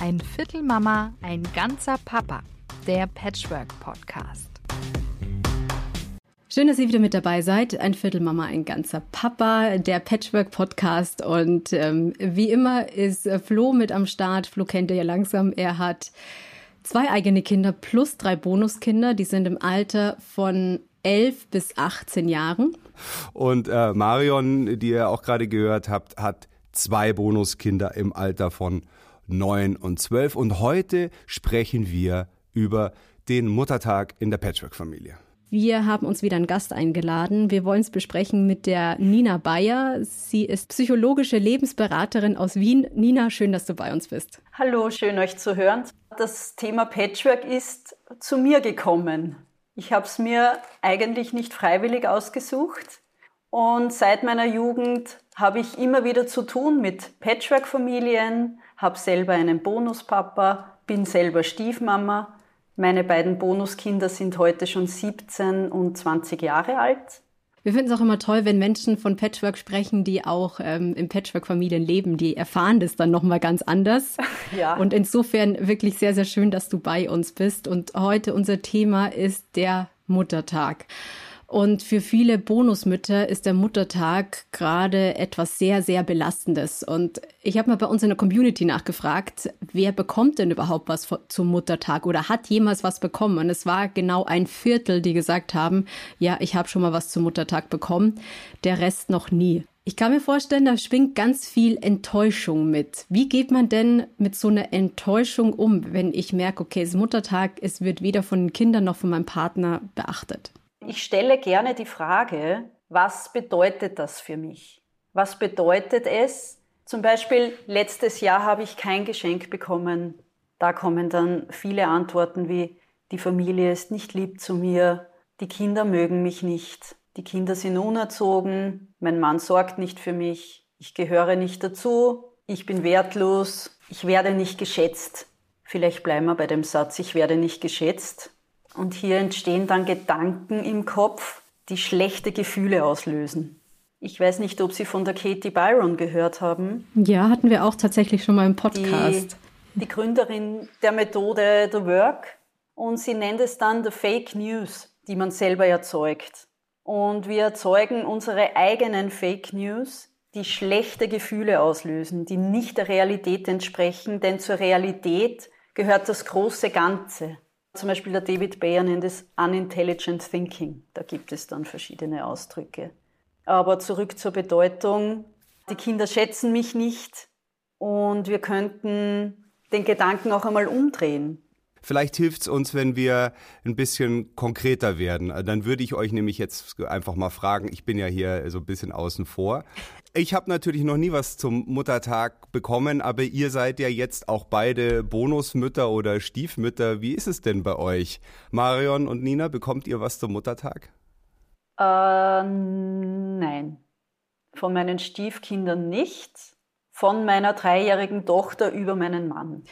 Ein 0.00 0.20
Viertel 0.20 0.62
Mama, 0.62 1.12
ein 1.22 1.42
ganzer 1.56 1.96
Papa. 2.04 2.42
Der 2.86 3.08
Patchwork 3.08 3.66
Podcast. 3.80 4.48
Schön, 6.48 6.68
dass 6.68 6.78
ihr 6.78 6.86
wieder 6.86 7.00
mit 7.00 7.14
dabei 7.14 7.42
seid. 7.42 7.80
Ein 7.80 7.94
Viertel 7.94 8.20
Mama, 8.20 8.44
ein 8.44 8.64
ganzer 8.64 9.02
Papa, 9.10 9.76
der 9.78 9.98
Patchwork 9.98 10.52
Podcast. 10.52 11.26
Und 11.26 11.72
ähm, 11.72 12.12
wie 12.20 12.48
immer 12.52 12.92
ist 12.92 13.28
Flo 13.44 13.72
mit 13.72 13.90
am 13.90 14.06
Start. 14.06 14.46
Flo 14.46 14.64
kennt 14.64 14.92
ihr 14.92 14.98
ja 14.98 15.02
langsam. 15.02 15.52
Er 15.52 15.78
hat 15.78 16.12
zwei 16.84 17.10
eigene 17.10 17.42
Kinder 17.42 17.72
plus 17.72 18.18
drei 18.18 18.36
Bonuskinder. 18.36 19.14
Die 19.14 19.24
sind 19.24 19.48
im 19.48 19.60
Alter 19.60 20.16
von 20.20 20.78
11 21.02 21.48
bis 21.48 21.76
18 21.76 22.28
Jahren. 22.28 22.76
Und 23.32 23.66
äh, 23.66 23.92
Marion, 23.94 24.78
die 24.78 24.90
ihr 24.90 25.08
auch 25.08 25.22
gerade 25.22 25.48
gehört 25.48 25.88
habt, 25.88 26.16
hat 26.16 26.46
zwei 26.70 27.12
Bonuskinder 27.12 27.96
im 27.96 28.12
Alter 28.12 28.52
von 28.52 28.82
9 29.28 29.76
und 29.76 29.98
12. 29.98 30.36
Und 30.36 30.60
heute 30.60 31.10
sprechen 31.26 31.90
wir 31.90 32.28
über 32.52 32.92
den 33.28 33.46
Muttertag 33.46 34.14
in 34.18 34.30
der 34.30 34.38
Patchwork-Familie. 34.38 35.18
Wir 35.50 35.86
haben 35.86 36.06
uns 36.06 36.20
wieder 36.20 36.36
einen 36.36 36.46
Gast 36.46 36.74
eingeladen. 36.74 37.50
Wir 37.50 37.64
wollen 37.64 37.80
es 37.80 37.90
besprechen 37.90 38.46
mit 38.46 38.66
der 38.66 38.98
Nina 38.98 39.38
Bayer. 39.38 40.04
Sie 40.04 40.44
ist 40.44 40.68
psychologische 40.68 41.38
Lebensberaterin 41.38 42.36
aus 42.36 42.56
Wien. 42.56 42.86
Nina, 42.94 43.30
schön, 43.30 43.52
dass 43.52 43.64
du 43.64 43.74
bei 43.74 43.92
uns 43.92 44.08
bist. 44.08 44.42
Hallo, 44.52 44.90
schön 44.90 45.18
euch 45.18 45.38
zu 45.38 45.56
hören. 45.56 45.84
Das 46.18 46.54
Thema 46.54 46.84
Patchwork 46.84 47.46
ist 47.46 47.96
zu 48.20 48.36
mir 48.36 48.60
gekommen. 48.60 49.36
Ich 49.74 49.92
habe 49.92 50.04
es 50.04 50.18
mir 50.18 50.58
eigentlich 50.82 51.32
nicht 51.32 51.54
freiwillig 51.54 52.06
ausgesucht. 52.06 53.00
Und 53.50 53.92
seit 53.92 54.22
meiner 54.22 54.46
Jugend 54.46 55.18
habe 55.36 55.60
ich 55.60 55.78
immer 55.78 56.04
wieder 56.04 56.26
zu 56.26 56.42
tun 56.42 56.80
mit 56.80 57.18
Patchwork-Familien, 57.20 58.60
habe 58.76 58.98
selber 58.98 59.32
einen 59.32 59.62
Bonuspapa, 59.62 60.78
bin 60.86 61.04
selber 61.04 61.42
Stiefmama 61.42 62.38
meine 62.78 63.02
beiden 63.02 63.40
Bonuskinder 63.40 64.08
sind 64.08 64.38
heute 64.38 64.68
schon 64.68 64.86
17 64.86 65.68
und 65.72 65.98
20 65.98 66.40
Jahre 66.40 66.78
alt. 66.78 67.22
Wir 67.64 67.72
finden 67.72 67.90
es 67.90 67.98
auch 67.98 68.00
immer 68.00 68.20
toll, 68.20 68.44
wenn 68.44 68.56
Menschen 68.58 68.96
von 68.96 69.16
Patchwork 69.16 69.58
sprechen, 69.58 70.04
die 70.04 70.24
auch 70.24 70.60
ähm, 70.62 70.94
in 70.94 71.08
Patchwork-Familien 71.08 71.84
leben. 71.84 72.16
Die 72.16 72.36
erfahren 72.36 72.78
das 72.78 72.94
dann 72.94 73.10
nochmal 73.10 73.40
ganz 73.40 73.62
anders. 73.62 74.16
Ja. 74.56 74.76
Und 74.76 74.94
insofern 74.94 75.68
wirklich 75.68 75.98
sehr, 75.98 76.14
sehr 76.14 76.24
schön, 76.24 76.50
dass 76.50 76.70
du 76.70 76.78
bei 76.78 77.10
uns 77.10 77.32
bist. 77.32 77.68
Und 77.68 77.92
heute 77.94 78.32
unser 78.32 78.62
Thema 78.62 79.08
ist 79.08 79.44
der 79.56 79.90
Muttertag. 80.06 80.86
Und 81.48 81.82
für 81.82 82.02
viele 82.02 82.36
Bonusmütter 82.36 83.30
ist 83.30 83.46
der 83.46 83.54
Muttertag 83.54 84.44
gerade 84.52 85.16
etwas 85.16 85.58
sehr, 85.58 85.82
sehr 85.82 86.02
Belastendes. 86.02 86.82
Und 86.82 87.22
ich 87.42 87.56
habe 87.56 87.70
mal 87.70 87.76
bei 87.76 87.86
uns 87.86 88.02
in 88.02 88.10
der 88.10 88.18
Community 88.18 88.66
nachgefragt, 88.66 89.48
wer 89.72 89.92
bekommt 89.92 90.38
denn 90.38 90.50
überhaupt 90.50 90.90
was 90.90 91.08
zum 91.28 91.46
Muttertag 91.46 92.04
oder 92.04 92.28
hat 92.28 92.48
jemals 92.48 92.84
was 92.84 93.00
bekommen? 93.00 93.38
Und 93.38 93.48
es 93.48 93.64
war 93.64 93.88
genau 93.88 94.26
ein 94.26 94.46
Viertel, 94.46 95.00
die 95.00 95.14
gesagt 95.14 95.54
haben, 95.54 95.86
ja, 96.18 96.36
ich 96.40 96.54
habe 96.54 96.68
schon 96.68 96.82
mal 96.82 96.92
was 96.92 97.08
zum 97.08 97.22
Muttertag 97.22 97.70
bekommen, 97.70 98.20
der 98.64 98.80
Rest 98.80 99.08
noch 99.08 99.30
nie. 99.30 99.64
Ich 99.84 99.96
kann 99.96 100.12
mir 100.12 100.20
vorstellen, 100.20 100.66
da 100.66 100.76
schwingt 100.76 101.14
ganz 101.14 101.48
viel 101.48 101.78
Enttäuschung 101.80 102.70
mit. 102.70 103.06
Wie 103.08 103.26
geht 103.26 103.50
man 103.50 103.70
denn 103.70 104.06
mit 104.18 104.36
so 104.36 104.48
einer 104.48 104.74
Enttäuschung 104.74 105.54
um, 105.54 105.94
wenn 105.94 106.12
ich 106.12 106.34
merke, 106.34 106.62
okay, 106.62 106.82
es 106.82 106.90
ist 106.90 106.96
Muttertag, 106.96 107.52
es 107.62 107.80
wird 107.80 108.02
weder 108.02 108.22
von 108.22 108.40
den 108.40 108.52
Kindern 108.52 108.84
noch 108.84 108.96
von 108.96 109.08
meinem 109.08 109.24
Partner 109.24 109.80
beachtet? 109.94 110.50
Ich 110.80 111.02
stelle 111.02 111.38
gerne 111.38 111.74
die 111.74 111.86
Frage, 111.86 112.70
was 112.88 113.32
bedeutet 113.32 113.98
das 113.98 114.20
für 114.20 114.36
mich? 114.36 114.82
Was 115.12 115.38
bedeutet 115.38 116.06
es? 116.06 116.62
Zum 116.84 117.02
Beispiel, 117.02 117.56
letztes 117.66 118.20
Jahr 118.20 118.44
habe 118.44 118.62
ich 118.62 118.76
kein 118.76 119.04
Geschenk 119.04 119.50
bekommen. 119.50 120.22
Da 120.58 120.72
kommen 120.72 121.10
dann 121.10 121.46
viele 121.50 121.86
Antworten 121.86 122.48
wie, 122.48 122.80
die 123.10 123.18
Familie 123.18 123.72
ist 123.72 123.90
nicht 123.90 124.14
lieb 124.14 124.40
zu 124.40 124.54
mir, 124.54 125.08
die 125.40 125.48
Kinder 125.48 125.84
mögen 125.84 126.22
mich 126.22 126.42
nicht, 126.42 126.96
die 127.16 127.24
Kinder 127.24 127.54
sind 127.54 127.78
unerzogen, 127.78 128.94
mein 129.00 129.20
Mann 129.20 129.38
sorgt 129.38 129.78
nicht 129.78 130.00
für 130.00 130.12
mich, 130.12 130.66
ich 130.78 130.94
gehöre 130.94 131.36
nicht 131.36 131.62
dazu, 131.62 132.32
ich 132.46 132.66
bin 132.66 132.82
wertlos, 132.82 133.78
ich 133.88 134.06
werde 134.06 134.32
nicht 134.32 134.58
geschätzt. 134.58 135.26
Vielleicht 135.64 136.02
bleiben 136.02 136.26
wir 136.26 136.34
bei 136.34 136.46
dem 136.46 136.64
Satz, 136.64 136.98
ich 136.98 137.14
werde 137.14 137.36
nicht 137.36 137.60
geschätzt. 137.60 138.30
Und 138.74 138.94
hier 138.94 139.18
entstehen 139.18 139.66
dann 139.66 139.84
Gedanken 139.84 140.64
im 140.64 140.84
Kopf, 140.84 141.42
die 141.68 141.76
schlechte 141.76 142.32
Gefühle 142.32 142.84
auslösen. 142.84 143.60
Ich 144.00 144.20
weiß 144.20 144.38
nicht, 144.38 144.60
ob 144.60 144.72
Sie 144.72 144.84
von 144.84 145.04
der 145.04 145.14
Katie 145.14 145.50
Byron 145.50 145.96
gehört 145.96 146.40
haben. 146.40 146.86
Ja, 146.94 147.28
hatten 147.28 147.50
wir 147.50 147.64
auch 147.64 147.74
tatsächlich 147.74 148.22
schon 148.22 148.36
mal 148.36 148.46
im 148.46 148.54
Podcast. 148.54 149.36
Die, 149.74 149.80
die 149.80 149.88
Gründerin 149.88 150.68
der 150.82 150.92
Methode 150.92 151.68
The 151.72 151.84
Work. 151.84 152.38
Und 152.74 152.98
sie 152.98 153.14
nennt 153.14 153.40
es 153.40 153.58
dann 153.58 153.82
The 153.82 153.90
Fake 153.90 154.36
News, 154.36 154.88
die 155.08 155.16
man 155.16 155.32
selber 155.32 155.66
erzeugt. 155.66 156.46
Und 156.84 157.28
wir 157.28 157.42
erzeugen 157.42 158.06
unsere 158.06 158.54
eigenen 158.54 159.10
Fake 159.10 159.52
News, 159.52 160.10
die 160.34 160.44
schlechte 160.44 161.08
Gefühle 161.08 161.60
auslösen, 161.60 162.24
die 162.24 162.36
nicht 162.36 162.78
der 162.78 162.88
Realität 162.88 163.48
entsprechen, 163.48 164.20
denn 164.20 164.38
zur 164.38 164.60
Realität 164.60 165.50
gehört 165.74 166.08
das 166.08 166.24
große 166.24 166.70
Ganze. 166.70 167.38
Zum 167.78 167.86
Beispiel 167.86 168.10
der 168.10 168.22
David 168.22 168.58
Bayer 168.58 168.82
nennt 168.82 169.04
es 169.04 169.24
Unintelligent 169.36 170.28
Thinking. 170.28 170.82
Da 170.94 171.04
gibt 171.04 171.30
es 171.30 171.46
dann 171.46 171.64
verschiedene 171.64 172.26
Ausdrücke. 172.26 172.90
Aber 173.44 173.78
zurück 173.78 174.18
zur 174.18 174.32
Bedeutung. 174.32 175.26
Die 175.70 175.76
Kinder 175.76 176.08
schätzen 176.08 176.50
mich 176.50 176.74
nicht 176.74 177.28
und 177.78 178.26
wir 178.26 178.40
könnten 178.40 179.44
den 179.70 179.84
Gedanken 179.84 180.32
auch 180.32 180.44
einmal 180.44 180.66
umdrehen. 180.66 181.47
Vielleicht 181.82 182.16
hilft 182.16 182.42
es 182.42 182.48
uns, 182.48 182.74
wenn 182.74 182.96
wir 182.96 183.32
ein 183.64 183.76
bisschen 183.76 184.34
konkreter 184.34 184.98
werden. 184.98 185.32
Dann 185.44 185.64
würde 185.64 185.82
ich 185.82 185.94
euch 185.94 186.12
nämlich 186.12 186.38
jetzt 186.38 186.80
einfach 186.82 187.14
mal 187.14 187.30
fragen, 187.30 187.68
ich 187.72 187.84
bin 187.84 187.98
ja 187.98 188.06
hier 188.06 188.50
so 188.50 188.58
ein 188.58 188.66
bisschen 188.66 188.92
außen 188.92 189.26
vor. 189.26 189.64
Ich 190.14 190.34
habe 190.34 190.50
natürlich 190.50 190.84
noch 190.84 190.96
nie 190.96 191.12
was 191.12 191.36
zum 191.36 191.64
Muttertag 191.66 192.50
bekommen, 192.50 193.00
aber 193.00 193.22
ihr 193.22 193.50
seid 193.50 193.78
ja 193.78 193.88
jetzt 193.88 194.28
auch 194.28 194.44
beide 194.44 195.04
Bonusmütter 195.04 195.90
oder 195.90 196.20
Stiefmütter. 196.20 197.00
Wie 197.00 197.14
ist 197.14 197.26
es 197.26 197.40
denn 197.40 197.62
bei 197.62 197.76
euch? 197.76 198.20
Marion 198.50 199.06
und 199.06 199.22
Nina, 199.22 199.48
bekommt 199.48 199.86
ihr 199.86 200.00
was 200.00 200.18
zum 200.18 200.32
Muttertag? 200.32 200.90
Äh, 201.78 202.42
nein. 202.42 203.78
Von 204.54 204.72
meinen 204.72 204.98
Stiefkindern 204.98 205.88
nichts. 205.88 206.56
Von 206.90 207.24
meiner 207.24 207.52
dreijährigen 207.52 208.26
Tochter 208.26 208.72
über 208.72 208.96
meinen 208.96 209.28
Mann. 209.28 209.62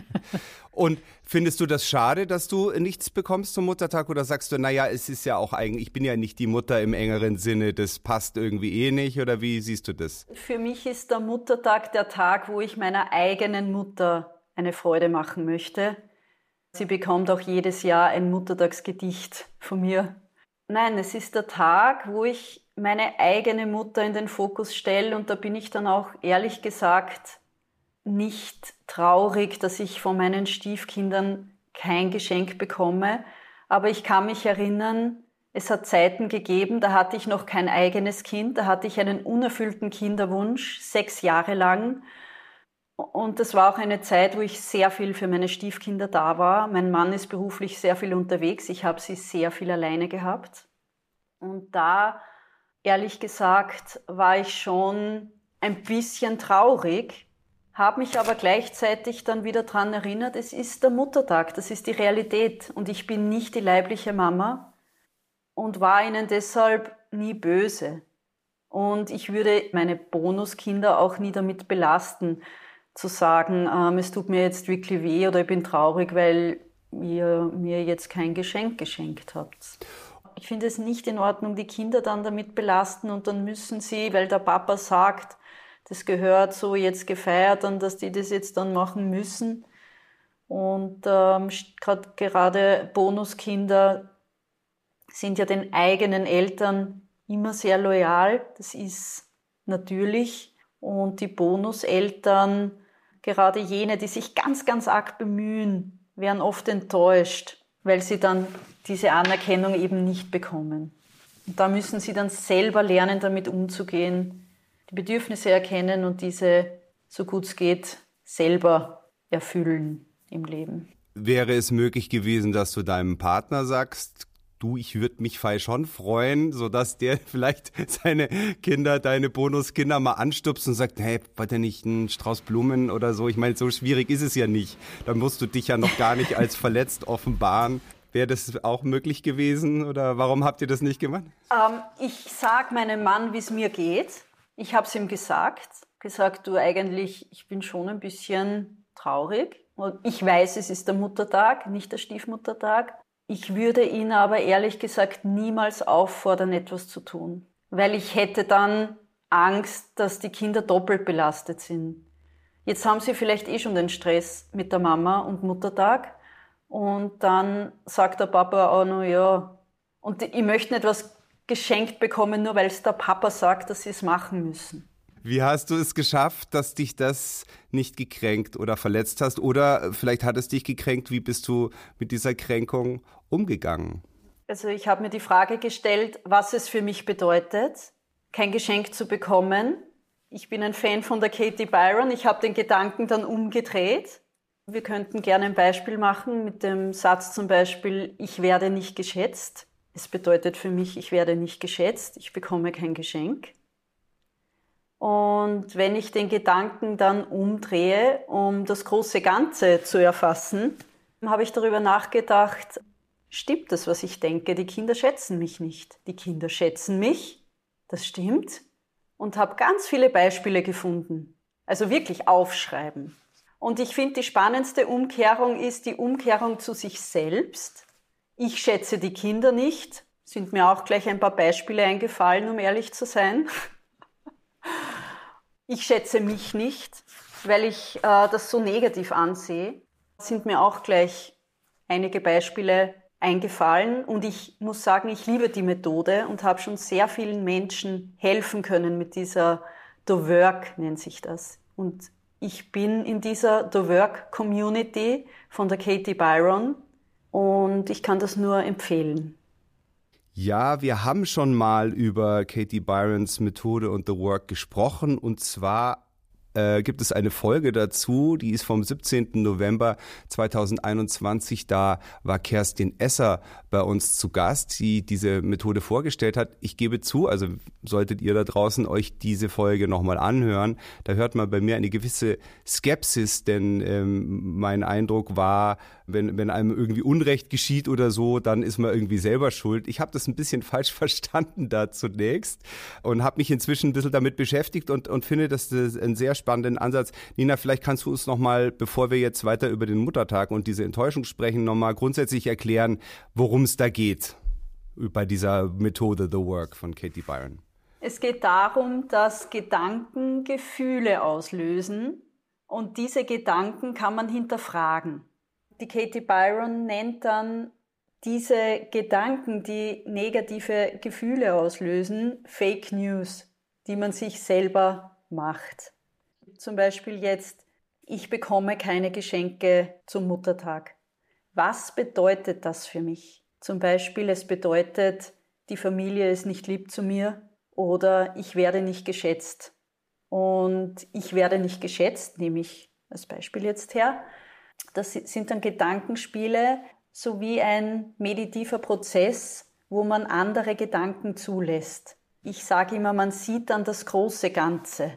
Und 0.72 1.02
findest 1.22 1.60
du 1.60 1.66
das 1.66 1.86
schade, 1.86 2.26
dass 2.26 2.48
du 2.48 2.70
nichts 2.70 3.10
bekommst 3.10 3.52
zum 3.52 3.66
Muttertag 3.66 4.08
oder 4.08 4.24
sagst 4.24 4.50
du, 4.52 4.58
naja, 4.58 4.86
es 4.86 5.10
ist 5.10 5.26
ja 5.26 5.36
auch 5.36 5.52
eigentlich, 5.52 5.88
ich 5.88 5.92
bin 5.92 6.02
ja 6.02 6.16
nicht 6.16 6.38
die 6.38 6.46
Mutter 6.46 6.80
im 6.80 6.94
engeren 6.94 7.36
Sinne, 7.36 7.74
das 7.74 7.98
passt 7.98 8.38
irgendwie 8.38 8.86
eh 8.86 8.90
nicht 8.90 9.20
oder 9.20 9.42
wie 9.42 9.60
siehst 9.60 9.86
du 9.88 9.92
das? 9.92 10.26
Für 10.32 10.58
mich 10.58 10.86
ist 10.86 11.10
der 11.10 11.20
Muttertag 11.20 11.92
der 11.92 12.08
Tag, 12.08 12.48
wo 12.48 12.62
ich 12.62 12.78
meiner 12.78 13.12
eigenen 13.12 13.70
Mutter 13.70 14.40
eine 14.54 14.72
Freude 14.72 15.10
machen 15.10 15.44
möchte. 15.44 15.96
Sie 16.72 16.86
bekommt 16.86 17.30
auch 17.30 17.40
jedes 17.40 17.82
Jahr 17.82 18.08
ein 18.08 18.30
Muttertagsgedicht 18.30 19.46
von 19.58 19.82
mir. 19.82 20.16
Nein, 20.68 20.96
es 20.96 21.14
ist 21.14 21.34
der 21.34 21.46
Tag, 21.46 22.08
wo 22.08 22.24
ich 22.24 22.66
meine 22.76 23.18
eigene 23.20 23.66
Mutter 23.66 24.02
in 24.02 24.14
den 24.14 24.26
Fokus 24.26 24.74
stelle 24.74 25.16
und 25.16 25.28
da 25.28 25.34
bin 25.34 25.54
ich 25.54 25.68
dann 25.68 25.86
auch 25.86 26.08
ehrlich 26.22 26.62
gesagt 26.62 27.41
nicht 28.04 28.74
traurig, 28.86 29.58
dass 29.58 29.80
ich 29.80 30.00
von 30.00 30.16
meinen 30.16 30.46
Stiefkindern 30.46 31.52
kein 31.74 32.10
Geschenk 32.10 32.58
bekomme. 32.58 33.24
Aber 33.68 33.88
ich 33.88 34.04
kann 34.04 34.26
mich 34.26 34.44
erinnern, 34.44 35.24
es 35.52 35.70
hat 35.70 35.86
Zeiten 35.86 36.28
gegeben, 36.28 36.80
da 36.80 36.92
hatte 36.92 37.16
ich 37.16 37.26
noch 37.26 37.46
kein 37.46 37.68
eigenes 37.68 38.22
Kind, 38.22 38.56
da 38.56 38.64
hatte 38.64 38.86
ich 38.86 38.98
einen 38.98 39.22
unerfüllten 39.22 39.90
Kinderwunsch, 39.90 40.80
sechs 40.80 41.22
Jahre 41.22 41.54
lang. 41.54 42.02
Und 42.96 43.40
das 43.40 43.54
war 43.54 43.72
auch 43.72 43.78
eine 43.78 44.00
Zeit, 44.00 44.36
wo 44.36 44.40
ich 44.40 44.60
sehr 44.60 44.90
viel 44.90 45.14
für 45.14 45.28
meine 45.28 45.48
Stiefkinder 45.48 46.08
da 46.08 46.38
war. 46.38 46.68
Mein 46.68 46.90
Mann 46.90 47.12
ist 47.12 47.28
beruflich 47.28 47.78
sehr 47.78 47.96
viel 47.96 48.14
unterwegs, 48.14 48.68
ich 48.68 48.84
habe 48.84 49.00
sie 49.00 49.16
sehr 49.16 49.50
viel 49.50 49.70
alleine 49.70 50.08
gehabt. 50.08 50.66
Und 51.38 51.74
da, 51.74 52.20
ehrlich 52.82 53.20
gesagt, 53.20 54.00
war 54.06 54.38
ich 54.38 54.54
schon 54.54 55.32
ein 55.60 55.82
bisschen 55.82 56.38
traurig, 56.38 57.26
habe 57.74 58.00
mich 58.00 58.18
aber 58.18 58.34
gleichzeitig 58.34 59.24
dann 59.24 59.44
wieder 59.44 59.62
daran 59.62 59.94
erinnert, 59.94 60.36
es 60.36 60.52
ist 60.52 60.82
der 60.82 60.90
Muttertag, 60.90 61.54
das 61.54 61.70
ist 61.70 61.86
die 61.86 61.92
Realität 61.92 62.70
und 62.74 62.88
ich 62.88 63.06
bin 63.06 63.28
nicht 63.28 63.54
die 63.54 63.60
leibliche 63.60 64.12
Mama 64.12 64.74
und 65.54 65.80
war 65.80 66.06
ihnen 66.06 66.26
deshalb 66.28 66.94
nie 67.10 67.34
böse. 67.34 68.02
Und 68.68 69.10
ich 69.10 69.32
würde 69.32 69.64
meine 69.72 69.96
Bonuskinder 69.96 70.98
auch 70.98 71.18
nie 71.18 71.32
damit 71.32 71.68
belasten, 71.68 72.42
zu 72.94 73.08
sagen, 73.08 73.68
ähm, 73.72 73.98
es 73.98 74.10
tut 74.10 74.28
mir 74.28 74.42
jetzt 74.42 74.68
wirklich 74.68 75.02
weh 75.02 75.26
oder 75.26 75.40
ich 75.40 75.46
bin 75.46 75.64
traurig, 75.64 76.14
weil 76.14 76.60
ihr 76.90 77.50
mir 77.54 77.84
jetzt 77.84 78.10
kein 78.10 78.34
Geschenk 78.34 78.78
geschenkt 78.78 79.34
habt. 79.34 79.78
Ich 80.36 80.46
finde 80.46 80.66
es 80.66 80.78
nicht 80.78 81.06
in 81.06 81.18
Ordnung, 81.18 81.54
die 81.54 81.66
Kinder 81.66 82.02
dann 82.02 82.22
damit 82.22 82.54
belasten 82.54 83.10
und 83.10 83.26
dann 83.26 83.44
müssen 83.44 83.80
sie, 83.80 84.12
weil 84.12 84.28
der 84.28 84.40
Papa 84.40 84.76
sagt, 84.76 85.36
das 85.92 86.06
gehört 86.06 86.54
so 86.54 86.74
jetzt 86.74 87.06
gefeiert 87.06 87.64
und 87.64 87.82
dass 87.82 87.98
die 87.98 88.10
das 88.10 88.30
jetzt 88.30 88.56
dann 88.56 88.72
machen 88.72 89.10
müssen. 89.10 89.66
Und 90.48 91.02
ähm, 91.04 91.50
gerade 92.16 92.90
Bonuskinder 92.94 94.08
sind 95.12 95.38
ja 95.38 95.44
den 95.44 95.74
eigenen 95.74 96.24
Eltern 96.24 97.06
immer 97.28 97.52
sehr 97.52 97.76
loyal. 97.76 98.40
Das 98.56 98.72
ist 98.72 99.24
natürlich. 99.66 100.56
Und 100.80 101.20
die 101.20 101.28
Bonuseltern, 101.28 102.70
gerade 103.20 103.60
jene, 103.60 103.98
die 103.98 104.08
sich 104.08 104.34
ganz, 104.34 104.64
ganz 104.64 104.88
arg 104.88 105.18
bemühen, 105.18 106.08
werden 106.16 106.40
oft 106.40 106.68
enttäuscht, 106.68 107.62
weil 107.82 108.00
sie 108.00 108.18
dann 108.18 108.46
diese 108.86 109.12
Anerkennung 109.12 109.74
eben 109.74 110.06
nicht 110.06 110.30
bekommen. 110.30 110.98
Und 111.46 111.60
da 111.60 111.68
müssen 111.68 112.00
sie 112.00 112.14
dann 112.14 112.30
selber 112.30 112.82
lernen, 112.82 113.20
damit 113.20 113.46
umzugehen, 113.46 114.48
die 114.92 114.96
Bedürfnisse 114.96 115.50
erkennen 115.50 116.04
und 116.04 116.20
diese, 116.20 116.66
so 117.08 117.24
gut 117.24 117.46
es 117.46 117.56
geht, 117.56 117.98
selber 118.24 119.10
erfüllen 119.30 120.06
im 120.30 120.44
Leben. 120.44 120.88
Wäre 121.14 121.54
es 121.54 121.70
möglich 121.70 122.10
gewesen, 122.10 122.52
dass 122.52 122.72
du 122.72 122.82
deinem 122.82 123.18
Partner 123.18 123.64
sagst, 123.64 124.26
du, 124.58 124.76
ich 124.76 124.94
würde 125.00 125.22
mich 125.22 125.40
schon 125.58 125.86
freuen, 125.86 126.52
sodass 126.52 126.98
der 126.98 127.18
vielleicht 127.26 127.72
seine 127.90 128.28
Kinder, 128.62 129.00
deine 129.00 129.30
Bonuskinder 129.30 129.98
mal 129.98 130.12
anstupst 130.12 130.68
und 130.68 130.74
sagt, 130.74 131.00
hey, 131.00 131.20
warte 131.36 131.58
nicht 131.58 131.86
ein 131.86 132.10
Strauß 132.10 132.42
Blumen 132.42 132.90
oder 132.90 133.14
so. 133.14 133.28
Ich 133.28 133.36
meine, 133.38 133.56
so 133.56 133.70
schwierig 133.70 134.10
ist 134.10 134.22
es 134.22 134.34
ja 134.34 134.46
nicht. 134.46 134.76
Da 135.06 135.14
musst 135.14 135.40
du 135.40 135.46
dich 135.46 135.68
ja 135.68 135.78
noch 135.78 135.96
gar 135.96 136.16
nicht 136.16 136.36
als 136.36 136.54
verletzt 136.54 137.08
offenbaren. 137.08 137.80
Wäre 138.12 138.26
das 138.26 138.62
auch 138.62 138.82
möglich 138.82 139.22
gewesen 139.22 139.86
oder 139.86 140.18
warum 140.18 140.44
habt 140.44 140.60
ihr 140.60 140.66
das 140.66 140.82
nicht 140.82 141.00
gemacht? 141.00 141.24
Ähm, 141.50 141.80
ich 141.98 142.26
sag 142.28 142.70
meinem 142.70 143.02
Mann, 143.02 143.32
wie 143.32 143.38
es 143.38 143.50
mir 143.50 143.70
geht. 143.70 144.22
Ich 144.56 144.74
habe 144.74 144.86
es 144.86 144.94
ihm 144.94 145.08
gesagt. 145.08 145.68
Gesagt, 145.98 146.46
du 146.46 146.56
eigentlich, 146.56 147.30
ich 147.32 147.48
bin 147.48 147.62
schon 147.62 147.88
ein 147.88 148.00
bisschen 148.00 148.86
traurig. 148.94 149.66
Und 149.74 149.98
ich 150.04 150.24
weiß, 150.24 150.56
es 150.56 150.70
ist 150.70 150.86
der 150.88 150.94
Muttertag, 150.94 151.66
nicht 151.66 151.92
der 151.92 151.98
Stiefmuttertag. 151.98 152.94
Ich 153.26 153.54
würde 153.54 153.82
ihn 153.82 154.12
aber 154.12 154.38
ehrlich 154.38 154.78
gesagt 154.78 155.24
niemals 155.24 155.80
auffordern, 155.86 156.52
etwas 156.52 156.88
zu 156.88 157.00
tun, 157.00 157.46
weil 157.70 157.94
ich 157.94 158.14
hätte 158.14 158.44
dann 158.44 158.98
Angst, 159.30 159.98
dass 159.98 160.18
die 160.18 160.28
Kinder 160.28 160.60
doppelt 160.60 161.06
belastet 161.06 161.60
sind. 161.60 162.04
Jetzt 162.64 162.84
haben 162.84 163.00
sie 163.00 163.14
vielleicht 163.14 163.48
eh 163.48 163.58
schon 163.58 163.74
den 163.74 163.88
Stress 163.88 164.48
mit 164.52 164.70
der 164.72 164.78
Mama 164.78 165.20
und 165.20 165.42
Muttertag 165.42 166.14
und 166.68 167.22
dann 167.22 167.72
sagt 167.86 168.20
der 168.20 168.26
Papa 168.26 168.68
auch 168.68 168.84
nur, 168.84 169.04
ja, 169.04 169.58
und 170.00 170.22
ich 170.22 170.42
möchte 170.42 170.74
nicht 170.74 170.84
was 170.84 171.16
geschenkt 171.46 171.98
bekommen, 171.98 172.42
nur 172.42 172.54
weil 172.54 172.66
es 172.66 172.82
der 172.82 172.92
Papa 172.92 173.30
sagt, 173.30 173.70
dass 173.70 173.82
sie 173.82 173.90
es 173.90 174.02
machen 174.02 174.44
müssen. 174.44 174.88
Wie 175.24 175.42
hast 175.42 175.70
du 175.70 175.76
es 175.76 175.94
geschafft, 175.94 176.52
dass 176.52 176.74
dich 176.74 176.96
das 176.96 177.44
nicht 177.70 177.96
gekränkt 177.96 178.56
oder 178.56 178.76
verletzt 178.76 179.20
hast? 179.20 179.38
Oder 179.38 179.92
vielleicht 179.92 180.24
hat 180.24 180.36
es 180.36 180.48
dich 180.48 180.64
gekränkt. 180.64 181.12
Wie 181.12 181.20
bist 181.20 181.46
du 181.46 181.70
mit 181.98 182.10
dieser 182.10 182.34
Kränkung 182.34 183.02
umgegangen? 183.28 184.02
Also 184.48 184.68
ich 184.68 184.88
habe 184.88 185.02
mir 185.02 185.10
die 185.10 185.20
Frage 185.20 185.58
gestellt, 185.58 186.18
was 186.24 186.52
es 186.54 186.68
für 186.68 186.82
mich 186.82 187.04
bedeutet, 187.04 187.92
kein 188.32 188.50
Geschenk 188.50 188.94
zu 188.94 189.06
bekommen. 189.06 189.76
Ich 190.28 190.48
bin 190.48 190.62
ein 190.62 190.74
Fan 190.74 191.04
von 191.04 191.20
der 191.20 191.30
Katie 191.30 191.66
Byron. 191.66 192.10
Ich 192.10 192.26
habe 192.26 192.40
den 192.40 192.54
Gedanken 192.54 193.06
dann 193.06 193.24
umgedreht. 193.24 194.22
Wir 194.66 194.82
könnten 194.82 195.22
gerne 195.22 195.44
ein 195.46 195.54
Beispiel 195.54 195.98
machen 195.98 196.44
mit 196.44 196.62
dem 196.62 196.92
Satz 196.92 197.32
zum 197.32 197.46
Beispiel, 197.46 198.14
ich 198.18 198.42
werde 198.42 198.70
nicht 198.70 198.96
geschätzt. 198.96 199.68
Es 199.94 200.08
bedeutet 200.08 200.56
für 200.56 200.70
mich, 200.70 200.96
ich 200.96 201.12
werde 201.12 201.36
nicht 201.36 201.60
geschätzt, 201.60 202.16
ich 202.16 202.32
bekomme 202.32 202.72
kein 202.72 202.94
Geschenk. 202.94 203.52
Und 204.98 205.74
wenn 205.74 205.96
ich 205.96 206.12
den 206.12 206.28
Gedanken 206.28 206.96
dann 206.96 207.24
umdrehe, 207.24 208.20
um 208.28 208.64
das 208.64 208.84
große 208.84 209.20
Ganze 209.20 209.82
zu 209.82 209.98
erfassen, 209.98 210.76
habe 211.24 211.42
ich 211.42 211.52
darüber 211.52 211.80
nachgedacht, 211.80 212.80
stimmt 213.28 213.72
das, 213.72 213.86
was 213.86 214.02
ich 214.02 214.20
denke? 214.20 214.54
Die 214.54 214.66
Kinder 214.66 214.94
schätzen 214.94 215.38
mich 215.38 215.60
nicht. 215.60 215.98
Die 216.06 216.14
Kinder 216.16 216.48
schätzen 216.48 216.98
mich, 216.98 217.44
das 217.88 218.06
stimmt. 218.06 218.62
Und 219.16 219.36
habe 219.36 219.56
ganz 219.56 219.86
viele 219.86 220.08
Beispiele 220.08 220.62
gefunden. 220.62 221.36
Also 221.66 221.90
wirklich 221.90 222.28
aufschreiben. 222.28 223.16
Und 223.58 223.78
ich 223.78 223.94
finde, 223.94 224.14
die 224.14 224.22
spannendste 224.24 224.86
Umkehrung 224.86 225.60
ist 225.60 225.86
die 225.86 225.94
Umkehrung 225.94 226.58
zu 226.58 226.74
sich 226.74 227.00
selbst. 227.00 227.86
Ich 228.36 228.58
schätze 228.58 228.98
die 228.98 229.12
Kinder 229.12 229.52
nicht. 229.52 230.04
Sind 230.24 230.52
mir 230.52 230.70
auch 230.70 230.84
gleich 230.84 231.08
ein 231.08 231.20
paar 231.20 231.36
Beispiele 231.36 231.84
eingefallen, 231.84 232.48
um 232.48 232.58
ehrlich 232.58 232.92
zu 232.92 233.06
sein. 233.06 233.48
Ich 235.66 235.84
schätze 235.84 236.20
mich 236.20 236.54
nicht, 236.54 237.04
weil 237.44 237.64
ich 237.64 237.96
äh, 237.96 238.00
das 238.28 238.50
so 238.50 238.60
negativ 238.60 239.12
ansehe. 239.12 239.82
Sind 240.18 240.44
mir 240.44 240.60
auch 240.60 240.82
gleich 240.82 241.36
einige 241.88 242.20
Beispiele 242.20 242.94
eingefallen 243.20 244.04
und 244.04 244.24
ich 244.24 244.56
muss 244.58 244.82
sagen, 244.82 245.08
ich 245.08 245.26
liebe 245.26 245.48
die 245.48 245.62
Methode 245.62 246.26
und 246.28 246.42
habe 246.42 246.60
schon 246.60 246.76
sehr 246.76 247.08
vielen 247.08 247.44
Menschen 247.44 248.16
helfen 248.18 248.62
können 248.62 248.98
mit 248.98 249.14
dieser 249.14 249.62
The 250.08 250.28
Work 250.28 250.76
nennt 250.78 250.98
sich 250.98 251.20
das. 251.20 251.58
Und 251.76 252.10
ich 252.40 252.72
bin 252.72 253.04
in 253.04 253.20
dieser 253.20 253.70
The 253.72 253.88
Work 253.88 254.32
Community 254.32 255.26
von 255.48 255.68
der 255.68 255.78
Katie 255.78 256.14
Byron 256.14 256.74
und 257.32 257.90
ich 257.90 258.04
kann 258.04 258.20
das 258.20 258.36
nur 258.36 258.62
empfehlen. 258.62 259.34
Ja, 260.34 260.80
wir 260.80 261.04
haben 261.04 261.26
schon 261.26 261.54
mal 261.54 261.92
über 261.92 262.44
Katie 262.44 262.80
Byrons 262.80 263.40
Methode 263.40 263.90
und 263.90 264.06
The 264.06 264.16
Work 264.16 264.48
gesprochen 264.48 265.18
und 265.18 265.40
zwar 265.40 266.06
äh, 266.54 266.82
gibt 266.82 267.00
es 267.00 267.12
eine 267.12 267.30
Folge 267.30 267.72
dazu, 267.72 268.36
die 268.36 268.50
ist 268.50 268.62
vom 268.62 268.84
17. 268.84 269.30
November 269.34 269.96
2021. 270.28 271.66
Da 271.66 271.98
war 272.22 272.38
Kerstin 272.38 272.94
Esser 272.98 273.40
bei 273.70 273.80
uns 273.80 274.16
zu 274.16 274.28
Gast, 274.28 274.78
die 274.78 275.04
diese 275.04 275.42
Methode 275.42 275.80
vorgestellt 275.80 276.36
hat. 276.36 276.56
Ich 276.60 276.76
gebe 276.76 277.00
zu, 277.00 277.26
also 277.26 277.46
solltet 277.82 278.20
ihr 278.20 278.34
da 278.34 278.44
draußen 278.44 278.86
euch 278.86 279.18
diese 279.18 279.48
Folge 279.48 279.88
nochmal 279.88 280.18
anhören, 280.18 280.78
da 281.04 281.14
hört 281.14 281.34
man 281.34 281.48
bei 281.48 281.60
mir 281.60 281.76
eine 281.76 281.90
gewisse 281.90 282.38
Skepsis, 282.66 283.44
denn 283.44 283.80
ähm, 283.80 284.58
mein 284.58 284.82
Eindruck 284.82 285.36
war, 285.36 285.78
wenn, 286.06 286.36
wenn 286.36 286.50
einem 286.50 286.76
irgendwie 286.76 287.02
Unrecht 287.02 287.50
geschieht 287.50 287.88
oder 287.88 288.10
so, 288.10 288.40
dann 288.40 288.62
ist 288.62 288.78
man 288.78 288.92
irgendwie 288.92 289.18
selber 289.18 289.50
schuld. 289.50 289.88
Ich 289.88 290.00
habe 290.00 290.10
das 290.12 290.28
ein 290.28 290.34
bisschen 290.34 290.62
falsch 290.62 290.92
verstanden 290.92 291.68
da 291.68 291.90
zunächst 291.90 292.62
und 293.02 293.22
habe 293.22 293.38
mich 293.38 293.50
inzwischen 293.50 293.90
ein 293.90 293.92
bisschen 293.92 294.12
damit 294.12 294.36
beschäftigt 294.36 294.90
und, 294.90 295.08
und 295.08 295.24
finde, 295.24 295.48
das 295.48 295.72
ein 295.72 296.16
sehr 296.16 296.34
spannenden 296.34 296.78
Ansatz. 296.78 297.12
Nina, 297.36 297.56
vielleicht 297.56 297.82
kannst 297.82 298.04
du 298.04 298.10
uns 298.10 298.26
nochmal, 298.26 298.70
bevor 298.70 299.10
wir 299.10 299.18
jetzt 299.18 299.44
weiter 299.44 299.68
über 299.68 299.86
den 299.86 299.98
Muttertag 299.98 300.50
und 300.50 300.66
diese 300.66 300.84
Enttäuschung 300.84 301.24
sprechen, 301.24 301.64
nochmal 301.64 301.94
grundsätzlich 301.94 302.46
erklären, 302.46 302.98
worum 303.34 303.62
es 303.62 303.76
da 303.76 303.88
geht 303.88 304.36
bei 304.96 305.24
dieser 305.24 305.68
Methode 305.68 306.28
The 306.30 306.38
Work 306.38 306.76
von 306.76 306.94
Katie 306.94 307.22
Byron. 307.22 307.60
Es 308.00 308.20
geht 308.20 308.42
darum, 308.44 309.06
dass 309.08 309.48
Gedanken 309.50 310.44
Gefühle 310.44 311.22
auslösen 311.22 312.22
und 312.66 312.98
diese 312.98 313.24
Gedanken 313.24 313.94
kann 313.94 314.14
man 314.14 314.28
hinterfragen. 314.28 315.22
Die 315.82 315.88
Katie 315.88 316.20
Byron 316.20 316.86
nennt 316.86 317.24
dann 317.24 317.72
diese 318.22 318.86
Gedanken, 318.92 319.64
die 319.64 320.04
negative 320.06 320.96
Gefühle 321.02 321.54
auslösen, 321.54 322.38
Fake 322.46 322.92
News, 322.92 323.52
die 323.88 323.96
man 323.96 324.12
sich 324.12 324.40
selber 324.40 325.16
macht. 325.28 325.92
Zum 326.56 326.76
Beispiel 326.76 327.20
jetzt, 327.20 327.66
ich 328.02 328.30
bekomme 328.30 328.78
keine 328.78 329.10
Geschenke 329.10 329.92
zum 330.06 330.28
Muttertag. 330.28 330.94
Was 331.52 331.92
bedeutet 331.96 332.64
das 332.64 332.86
für 332.86 333.00
mich? 333.00 333.44
Zum 333.58 333.80
Beispiel, 333.80 334.28
es 334.28 334.46
bedeutet, 334.46 335.32
die 335.68 335.76
Familie 335.76 336.30
ist 336.30 336.46
nicht 336.46 336.68
lieb 336.68 336.92
zu 336.92 337.02
mir 337.02 337.42
oder 337.72 338.36
ich 338.36 338.54
werde 338.54 338.82
nicht 338.82 339.04
geschätzt. 339.04 339.74
Und 340.28 341.08
ich 341.12 341.34
werde 341.34 341.58
nicht 341.58 341.80
geschätzt, 341.80 342.38
nehme 342.38 342.60
ich 342.60 342.92
als 343.10 343.26
Beispiel 343.26 343.64
jetzt 343.64 343.96
her. 343.96 344.22
Das 344.94 345.12
sind 345.12 345.50
dann 345.50 345.60
Gedankenspiele 345.60 346.78
sowie 347.12 347.60
ein 347.60 348.14
meditiver 348.18 348.78
Prozess, 348.78 349.70
wo 349.88 350.04
man 350.04 350.24
andere 350.24 350.74
Gedanken 350.74 351.36
zulässt. 351.36 352.16
Ich 352.42 352.64
sage 352.64 352.96
immer, 352.96 353.12
man 353.12 353.30
sieht 353.30 353.70
dann 353.70 353.84
das 353.84 354.06
große 354.06 354.50
Ganze 354.50 355.12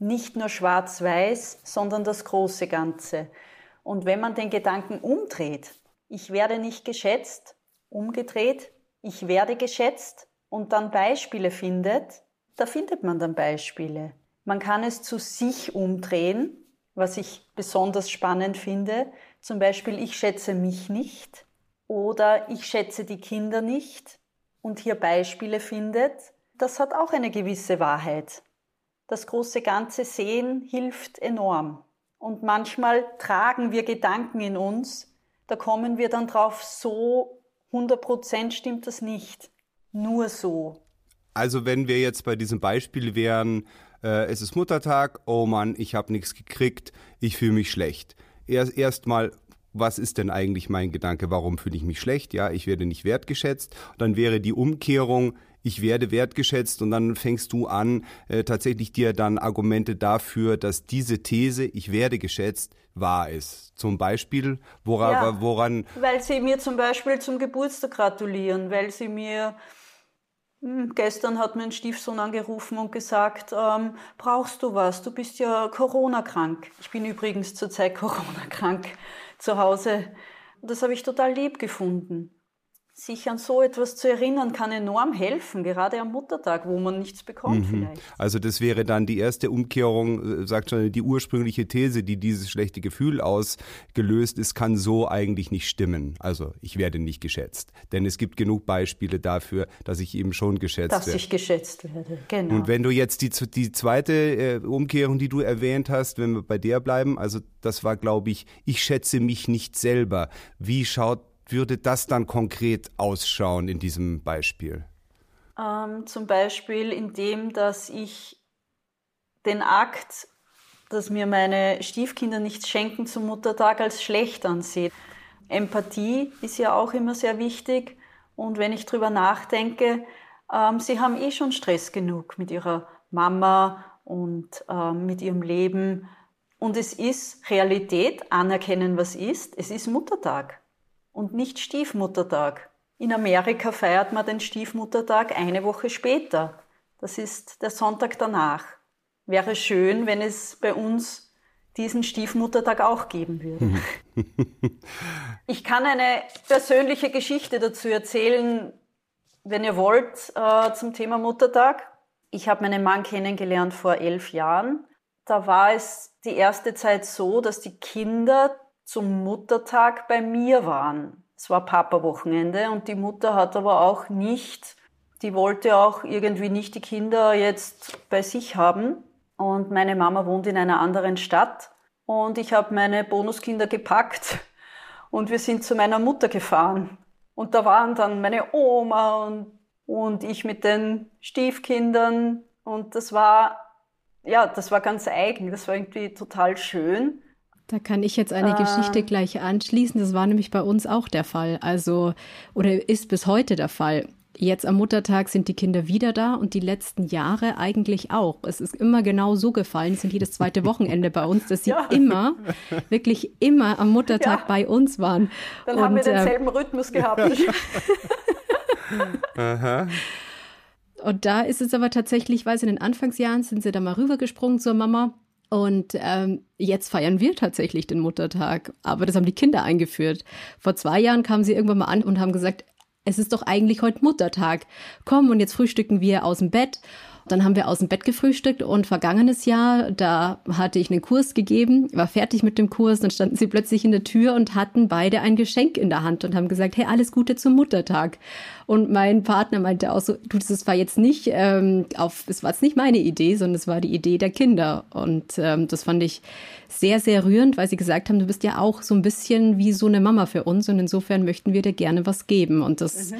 nicht 0.00 0.34
nur 0.34 0.48
schwarz-weiß, 0.48 1.60
sondern 1.62 2.04
das 2.04 2.24
große 2.24 2.66
Ganze. 2.66 3.28
Und 3.84 4.06
wenn 4.06 4.18
man 4.18 4.34
den 4.34 4.50
Gedanken 4.50 4.98
umdreht, 4.98 5.74
ich 6.08 6.30
werde 6.30 6.58
nicht 6.58 6.84
geschätzt, 6.84 7.54
umgedreht, 7.90 8.72
ich 9.02 9.28
werde 9.28 9.56
geschätzt 9.56 10.26
und 10.48 10.72
dann 10.72 10.90
Beispiele 10.90 11.50
findet, 11.50 12.22
da 12.56 12.66
findet 12.66 13.02
man 13.02 13.18
dann 13.18 13.34
Beispiele. 13.34 14.12
Man 14.44 14.58
kann 14.58 14.82
es 14.82 15.02
zu 15.02 15.18
sich 15.18 15.74
umdrehen, 15.74 16.59
was 16.94 17.16
ich 17.16 17.48
besonders 17.56 18.10
spannend 18.10 18.56
finde. 18.56 19.10
Zum 19.40 19.58
Beispiel, 19.58 19.98
ich 19.98 20.16
schätze 20.16 20.54
mich 20.54 20.88
nicht 20.88 21.46
oder 21.86 22.48
ich 22.50 22.66
schätze 22.66 23.04
die 23.04 23.20
Kinder 23.20 23.62
nicht 23.62 24.18
und 24.62 24.78
hier 24.78 24.94
Beispiele 24.94 25.60
findet. 25.60 26.12
Das 26.54 26.78
hat 26.78 26.92
auch 26.94 27.12
eine 27.12 27.30
gewisse 27.30 27.80
Wahrheit. 27.80 28.42
das 29.10 29.26
große 29.26 29.60
Ganze 29.60 30.04
sehen 30.04 30.62
hilft 30.70 31.18
enorm. 31.18 31.84
Und 32.18 32.42
manchmal 32.42 33.04
tragen 33.18 33.72
wir 33.72 33.82
Gedanken 33.82 34.40
in 34.40 34.56
uns, 34.56 35.12
da 35.48 35.56
kommen 35.56 35.98
wir 35.98 36.08
dann 36.08 36.28
drauf, 36.28 36.62
so 36.62 37.42
100 37.72 38.00
Prozent 38.00 38.54
stimmt 38.54 38.86
das 38.86 39.02
nicht. 39.02 39.50
Nur 39.90 40.28
so. 40.28 40.80
Also 41.34 41.64
wenn 41.64 41.88
wir 41.88 42.00
jetzt 42.00 42.24
bei 42.24 42.36
diesem 42.36 42.60
Beispiel 42.60 43.16
wären, 43.16 43.66
äh, 44.02 44.26
es 44.26 44.42
ist 44.42 44.56
Muttertag, 44.56 45.20
oh 45.26 45.46
Mann, 45.46 45.74
ich 45.78 45.94
habe 45.94 46.12
nichts 46.12 46.34
gekriegt, 46.34 46.92
ich 47.20 47.36
fühle 47.36 47.52
mich 47.52 47.70
schlecht. 47.70 48.16
Erst 48.46 48.76
erstmal 48.76 49.32
was 49.72 49.98
ist 49.98 50.18
denn 50.18 50.30
eigentlich 50.30 50.68
mein 50.68 50.90
Gedanke, 50.90 51.30
warum 51.30 51.58
fühle 51.58 51.76
ich 51.76 51.84
mich 51.84 52.00
schlecht? 52.00 52.34
Ja, 52.34 52.50
ich 52.50 52.66
werde 52.66 52.86
nicht 52.86 53.04
wertgeschätzt. 53.04 53.74
Dann 53.98 54.16
wäre 54.16 54.40
die 54.40 54.52
Umkehrung, 54.52 55.36
ich 55.62 55.82
werde 55.82 56.10
wertgeschätzt 56.10 56.82
und 56.82 56.90
dann 56.90 57.16
fängst 57.16 57.52
du 57.52 57.66
an, 57.66 58.04
äh, 58.28 58.44
tatsächlich 58.44 58.92
dir 58.92 59.12
dann 59.12 59.38
Argumente 59.38 59.94
dafür, 59.94 60.56
dass 60.56 60.86
diese 60.86 61.22
These, 61.22 61.64
ich 61.64 61.92
werde 61.92 62.18
geschätzt, 62.18 62.74
wahr 62.94 63.30
ist. 63.30 63.72
Zum 63.76 63.98
Beispiel, 63.98 64.58
woran, 64.84 65.12
ja, 65.12 65.40
woran. 65.40 65.86
Weil 66.00 66.22
sie 66.22 66.40
mir 66.40 66.58
zum 66.58 66.76
Beispiel 66.76 67.18
zum 67.18 67.38
Geburtstag 67.38 67.92
gratulieren, 67.92 68.70
weil 68.70 68.90
sie 68.90 69.08
mir 69.08 69.54
Gestern 70.94 71.38
hat 71.38 71.56
mein 71.56 71.72
Stiefsohn 71.72 72.18
angerufen 72.18 72.76
und 72.76 72.92
gesagt, 72.92 73.54
ähm, 73.56 73.96
brauchst 74.18 74.62
du 74.62 74.74
was? 74.74 75.00
Du 75.02 75.10
bist 75.10 75.38
ja 75.38 75.68
Corona-krank. 75.68 76.70
Ich 76.80 76.90
bin 76.90 77.06
übrigens 77.06 77.54
zurzeit 77.54 77.94
Corona-krank 77.96 78.86
zu 79.38 79.56
Hause. 79.56 80.12
Das 80.60 80.82
habe 80.82 80.92
ich 80.92 81.02
total 81.02 81.32
lieb 81.32 81.58
gefunden 81.58 82.39
sich 83.00 83.28
an 83.30 83.38
so 83.38 83.62
etwas 83.62 83.96
zu 83.96 84.08
erinnern, 84.08 84.52
kann 84.52 84.72
enorm 84.72 85.12
helfen, 85.12 85.64
gerade 85.64 86.00
am 86.00 86.12
Muttertag, 86.12 86.66
wo 86.66 86.78
man 86.78 86.98
nichts 86.98 87.22
bekommt 87.22 87.60
mhm. 87.60 87.64
vielleicht. 87.64 88.02
Also 88.18 88.38
das 88.38 88.60
wäre 88.60 88.84
dann 88.84 89.06
die 89.06 89.18
erste 89.18 89.50
Umkehrung, 89.50 90.42
äh, 90.42 90.46
sagt 90.46 90.70
schon 90.70 90.92
die 90.92 91.02
ursprüngliche 91.02 91.66
These, 91.66 92.02
die 92.02 92.18
dieses 92.18 92.50
schlechte 92.50 92.80
Gefühl 92.80 93.20
ausgelöst 93.20 94.38
ist, 94.38 94.54
kann 94.54 94.76
so 94.76 95.08
eigentlich 95.08 95.50
nicht 95.50 95.68
stimmen. 95.68 96.14
Also 96.18 96.52
ich 96.60 96.76
werde 96.76 96.98
nicht 96.98 97.20
geschätzt. 97.20 97.72
Denn 97.92 98.04
es 98.04 98.18
gibt 98.18 98.36
genug 98.36 98.66
Beispiele 98.66 99.18
dafür, 99.18 99.66
dass 99.84 100.00
ich 100.00 100.14
eben 100.14 100.32
schon 100.32 100.58
geschätzt 100.58 100.92
dass 100.92 101.06
werde. 101.06 101.16
Dass 101.16 101.22
ich 101.22 101.30
geschätzt 101.30 101.94
werde, 101.94 102.18
genau. 102.28 102.54
Und 102.54 102.68
wenn 102.68 102.82
du 102.82 102.90
jetzt 102.90 103.22
die, 103.22 103.30
die 103.30 103.72
zweite 103.72 104.12
äh, 104.12 104.56
Umkehrung, 104.58 105.18
die 105.18 105.28
du 105.28 105.40
erwähnt 105.40 105.88
hast, 105.88 106.18
wenn 106.18 106.34
wir 106.34 106.42
bei 106.42 106.58
der 106.58 106.80
bleiben, 106.80 107.18
also 107.18 107.40
das 107.60 107.82
war, 107.82 107.96
glaube 107.96 108.30
ich, 108.30 108.46
ich 108.64 108.82
schätze 108.82 109.20
mich 109.20 109.48
nicht 109.48 109.76
selber. 109.76 110.28
Wie 110.58 110.84
schaut 110.84 111.29
würde 111.52 111.78
das 111.78 112.06
dann 112.06 112.26
konkret 112.26 112.90
ausschauen 112.96 113.68
in 113.68 113.78
diesem 113.78 114.22
Beispiel? 114.22 114.84
Ähm, 115.58 116.06
zum 116.06 116.26
Beispiel 116.26 116.92
in 116.92 117.12
dem, 117.12 117.52
dass 117.52 117.90
ich 117.90 118.40
den 119.46 119.62
Akt, 119.62 120.28
dass 120.88 121.10
mir 121.10 121.26
meine 121.26 121.82
Stiefkinder 121.82 122.40
nichts 122.40 122.68
schenken 122.68 123.06
zum 123.06 123.26
Muttertag 123.26 123.80
als 123.80 124.02
schlecht 124.02 124.46
ansehe. 124.46 124.90
Empathie 125.48 126.32
ist 126.42 126.58
ja 126.58 126.74
auch 126.74 126.94
immer 126.94 127.14
sehr 127.14 127.38
wichtig. 127.38 127.96
Und 128.36 128.58
wenn 128.58 128.72
ich 128.72 128.86
drüber 128.86 129.10
nachdenke, 129.10 130.04
ähm, 130.52 130.80
sie 130.80 131.00
haben 131.00 131.16
eh 131.16 131.30
schon 131.30 131.52
Stress 131.52 131.92
genug 131.92 132.38
mit 132.38 132.50
ihrer 132.50 132.88
Mama 133.10 133.84
und 134.04 134.64
ähm, 134.68 135.06
mit 135.06 135.20
ihrem 135.22 135.42
Leben. 135.42 136.08
Und 136.58 136.76
es 136.76 136.92
ist 136.92 137.50
Realität, 137.50 138.30
anerkennen, 138.30 138.96
was 138.96 139.14
ist. 139.14 139.56
Es 139.58 139.70
ist 139.70 139.86
Muttertag 139.86 140.59
und 141.12 141.34
nicht 141.34 141.58
Stiefmuttertag. 141.58 142.70
In 142.98 143.12
Amerika 143.12 143.72
feiert 143.72 144.12
man 144.12 144.26
den 144.26 144.40
Stiefmuttertag 144.40 145.36
eine 145.36 145.64
Woche 145.64 145.88
später. 145.90 146.62
Das 146.98 147.18
ist 147.18 147.62
der 147.62 147.70
Sonntag 147.70 148.18
danach. 148.18 148.64
Wäre 149.26 149.56
schön, 149.56 150.06
wenn 150.06 150.20
es 150.20 150.56
bei 150.56 150.74
uns 150.74 151.32
diesen 151.76 152.02
Stiefmuttertag 152.02 152.80
auch 152.80 153.08
geben 153.08 153.42
würde. 153.42 153.80
ich 155.46 155.64
kann 155.64 155.86
eine 155.86 156.22
persönliche 156.46 157.10
Geschichte 157.10 157.58
dazu 157.58 157.88
erzählen, 157.88 158.72
wenn 159.44 159.64
ihr 159.64 159.76
wollt, 159.76 160.32
äh, 160.34 160.72
zum 160.74 160.92
Thema 160.92 161.16
Muttertag. 161.16 161.90
Ich 162.30 162.48
habe 162.48 162.62
meinen 162.62 162.82
Mann 162.82 163.02
kennengelernt 163.02 163.72
vor 163.72 163.96
elf 163.96 164.32
Jahren. 164.32 164.86
Da 165.24 165.46
war 165.46 165.72
es 165.72 166.14
die 166.24 166.34
erste 166.34 166.74
Zeit 166.74 167.06
so, 167.06 167.40
dass 167.40 167.60
die 167.60 167.78
Kinder 167.78 168.59
zum 168.90 169.22
Muttertag 169.22 170.08
bei 170.08 170.20
mir 170.20 170.66
waren. 170.66 171.22
Es 171.36 171.48
war 171.48 171.64
Papa-Wochenende 171.64 172.72
und 172.72 172.88
die 172.88 172.96
Mutter 172.96 173.34
hat 173.34 173.54
aber 173.54 173.82
auch 173.82 174.08
nicht, 174.08 174.74
die 175.22 175.32
wollte 175.32 175.76
auch 175.76 176.02
irgendwie 176.02 176.48
nicht 176.48 176.74
die 176.74 176.80
Kinder 176.80 177.32
jetzt 177.32 178.08
bei 178.10 178.20
sich 178.22 178.56
haben. 178.56 178.96
Und 179.36 179.70
meine 179.70 179.94
Mama 179.94 180.26
wohnt 180.26 180.48
in 180.48 180.56
einer 180.56 180.80
anderen 180.80 181.16
Stadt 181.16 181.70
und 182.04 182.36
ich 182.36 182.52
habe 182.52 182.74
meine 182.74 183.04
Bonuskinder 183.04 183.68
gepackt 183.68 184.40
und 185.12 185.30
wir 185.30 185.38
sind 185.38 185.62
zu 185.62 185.76
meiner 185.76 186.00
Mutter 186.00 186.26
gefahren. 186.26 186.98
Und 187.36 187.54
da 187.54 187.64
waren 187.64 187.94
dann 187.94 188.20
meine 188.20 188.52
Oma 188.52 189.24
und, 189.24 189.56
und 189.86 190.24
ich 190.24 190.44
mit 190.44 190.64
den 190.64 191.12
Stiefkindern 191.20 192.42
und 192.64 192.96
das 192.96 193.12
war, 193.12 193.56
ja, 194.24 194.48
das 194.48 194.72
war 194.72 194.80
ganz 194.80 195.06
eigen, 195.06 195.52
das 195.52 195.68
war 195.68 195.76
irgendwie 195.76 196.12
total 196.12 196.56
schön. 196.56 197.22
Da 197.70 197.78
kann 197.78 198.02
ich 198.02 198.16
jetzt 198.16 198.32
eine 198.32 198.56
äh, 198.56 198.56
Geschichte 198.56 199.04
gleich 199.04 199.40
anschließen. 199.40 200.00
Das 200.00 200.12
war 200.12 200.26
nämlich 200.26 200.50
bei 200.50 200.60
uns 200.60 200.88
auch 200.88 201.06
der 201.06 201.22
Fall. 201.22 201.58
Also, 201.62 202.14
oder 202.52 202.88
ist 202.88 203.08
bis 203.08 203.28
heute 203.28 203.54
der 203.54 203.68
Fall. 203.68 204.08
Jetzt 204.36 204.66
am 204.66 204.74
Muttertag 204.74 205.28
sind 205.28 205.46
die 205.46 205.54
Kinder 205.54 205.86
wieder 205.86 206.12
da 206.12 206.34
und 206.34 206.54
die 206.54 206.60
letzten 206.60 207.06
Jahre 207.06 207.58
eigentlich 207.58 208.10
auch. 208.10 208.38
Es 208.42 208.60
ist 208.60 208.74
immer 208.74 209.04
genau 209.04 209.36
so 209.36 209.52
gefallen, 209.52 209.92
es 209.92 210.00
sind 210.00 210.12
jedes 210.12 210.32
zweite 210.32 210.64
Wochenende 210.64 211.10
bei 211.10 211.24
uns, 211.24 211.46
dass 211.46 211.62
sie 211.62 211.70
ja. 211.70 211.86
immer, 211.90 212.34
wirklich 212.88 213.32
immer 213.38 213.78
am 213.78 213.90
Muttertag 213.90 214.40
ja. 214.40 214.44
bei 214.48 214.66
uns 214.66 214.98
waren. 214.98 215.30
Dann 215.66 215.76
und, 215.76 215.82
haben 215.84 215.94
wir 215.94 216.02
denselben 216.02 216.46
äh, 216.46 216.50
Rhythmus 216.50 216.90
gehabt. 216.90 217.20
Aha. 219.36 219.86
Und 221.04 221.24
da 221.24 221.42
ist 221.42 221.60
es 221.60 221.72
aber 221.72 221.90
tatsächlich, 221.90 222.44
weiß 222.44 222.62
in 222.62 222.68
den 222.68 222.80
Anfangsjahren 222.80 223.44
sind 223.44 223.62
sie 223.62 223.70
da 223.70 223.78
mal 223.78 223.92
rübergesprungen 223.92 224.58
zur 224.58 224.74
Mama 224.74 225.14
und 225.50 225.94
ähm, 225.94 226.44
jetzt 226.58 226.88
feiern 226.88 227.20
wir 227.20 227.34
tatsächlich 227.34 227.86
den 227.86 227.98
Muttertag. 227.98 228.72
Aber 228.82 229.04
das 229.04 229.16
haben 229.16 229.26
die 229.26 229.34
Kinder 229.34 229.64
eingeführt. 229.64 230.24
Vor 230.60 230.76
zwei 230.76 231.00
Jahren 231.00 231.24
kamen 231.24 231.44
sie 231.44 231.52
irgendwann 231.52 231.78
mal 231.78 231.86
an 231.86 232.04
und 232.04 232.20
haben 232.20 232.32
gesagt, 232.32 232.64
es 233.04 233.18
ist 233.18 233.32
doch 233.32 233.42
eigentlich 233.42 233.82
heute 233.82 234.04
Muttertag. 234.04 234.66
Komm, 235.04 235.28
und 235.30 235.40
jetzt 235.40 235.54
frühstücken 235.54 236.00
wir 236.00 236.24
aus 236.24 236.38
dem 236.38 236.50
Bett. 236.50 236.80
Dann 237.30 237.44
haben 237.44 237.54
wir 237.54 237.68
aus 237.68 237.78
dem 237.78 237.88
Bett 237.88 238.04
gefrühstückt 238.04 238.62
und 238.62 238.86
vergangenes 238.86 239.44
Jahr, 239.44 239.92
da 239.92 240.40
hatte 240.50 240.80
ich 240.80 240.90
einen 240.90 241.00
Kurs 241.00 241.34
gegeben, 241.34 241.88
war 241.92 242.08
fertig 242.08 242.42
mit 242.42 242.58
dem 242.58 242.70
Kurs, 242.70 242.98
dann 242.98 243.10
standen 243.12 243.36
sie 243.36 243.46
plötzlich 243.46 243.84
in 243.84 243.92
der 243.92 244.02
Tür 244.02 244.34
und 244.34 244.56
hatten 244.56 244.88
beide 244.88 245.20
ein 245.20 245.36
Geschenk 245.36 245.78
in 245.78 245.90
der 245.90 246.02
Hand 246.02 246.24
und 246.24 246.34
haben 246.34 246.48
gesagt, 246.48 246.76
hey, 246.76 246.86
alles 246.88 247.12
Gute 247.12 247.36
zum 247.36 247.54
Muttertag. 247.54 248.18
Und 248.66 248.90
mein 248.90 249.22
Partner 249.22 249.60
meinte 249.60 249.92
auch 249.92 250.00
so, 250.00 250.14
du, 250.14 250.38
das 250.38 250.66
war 250.66 250.74
jetzt 250.74 250.98
nicht 250.98 251.28
ähm, 251.32 251.86
auf, 251.96 252.24
es 252.26 252.42
war 252.42 252.50
jetzt 252.50 252.62
nicht 252.62 252.76
meine 252.76 252.98
Idee, 252.98 253.36
sondern 253.36 253.54
es 253.54 253.68
war 253.68 253.80
die 253.80 253.94
Idee 253.94 254.18
der 254.18 254.30
Kinder. 254.30 254.84
Und 254.90 255.38
ähm, 255.38 255.68
das 255.68 255.84
fand 255.84 256.02
ich 256.02 256.22
sehr, 256.68 256.98
sehr 256.98 257.24
rührend, 257.24 257.56
weil 257.56 257.68
sie 257.68 257.76
gesagt 257.76 258.08
haben, 258.08 258.18
du 258.18 258.26
bist 258.26 258.42
ja 258.42 258.58
auch 258.58 258.82
so 258.82 258.94
ein 258.94 259.02
bisschen 259.02 259.56
wie 259.58 259.72
so 259.72 259.86
eine 259.86 260.00
Mama 260.00 260.26
für 260.26 260.44
uns 260.44 260.68
und 260.68 260.78
insofern 260.78 261.24
möchten 261.24 261.52
wir 261.52 261.62
dir 261.62 261.72
gerne 261.74 262.06
was 262.06 262.26
geben. 262.26 262.62
Und 262.62 262.80
das 262.80 263.12
mhm. 263.12 263.16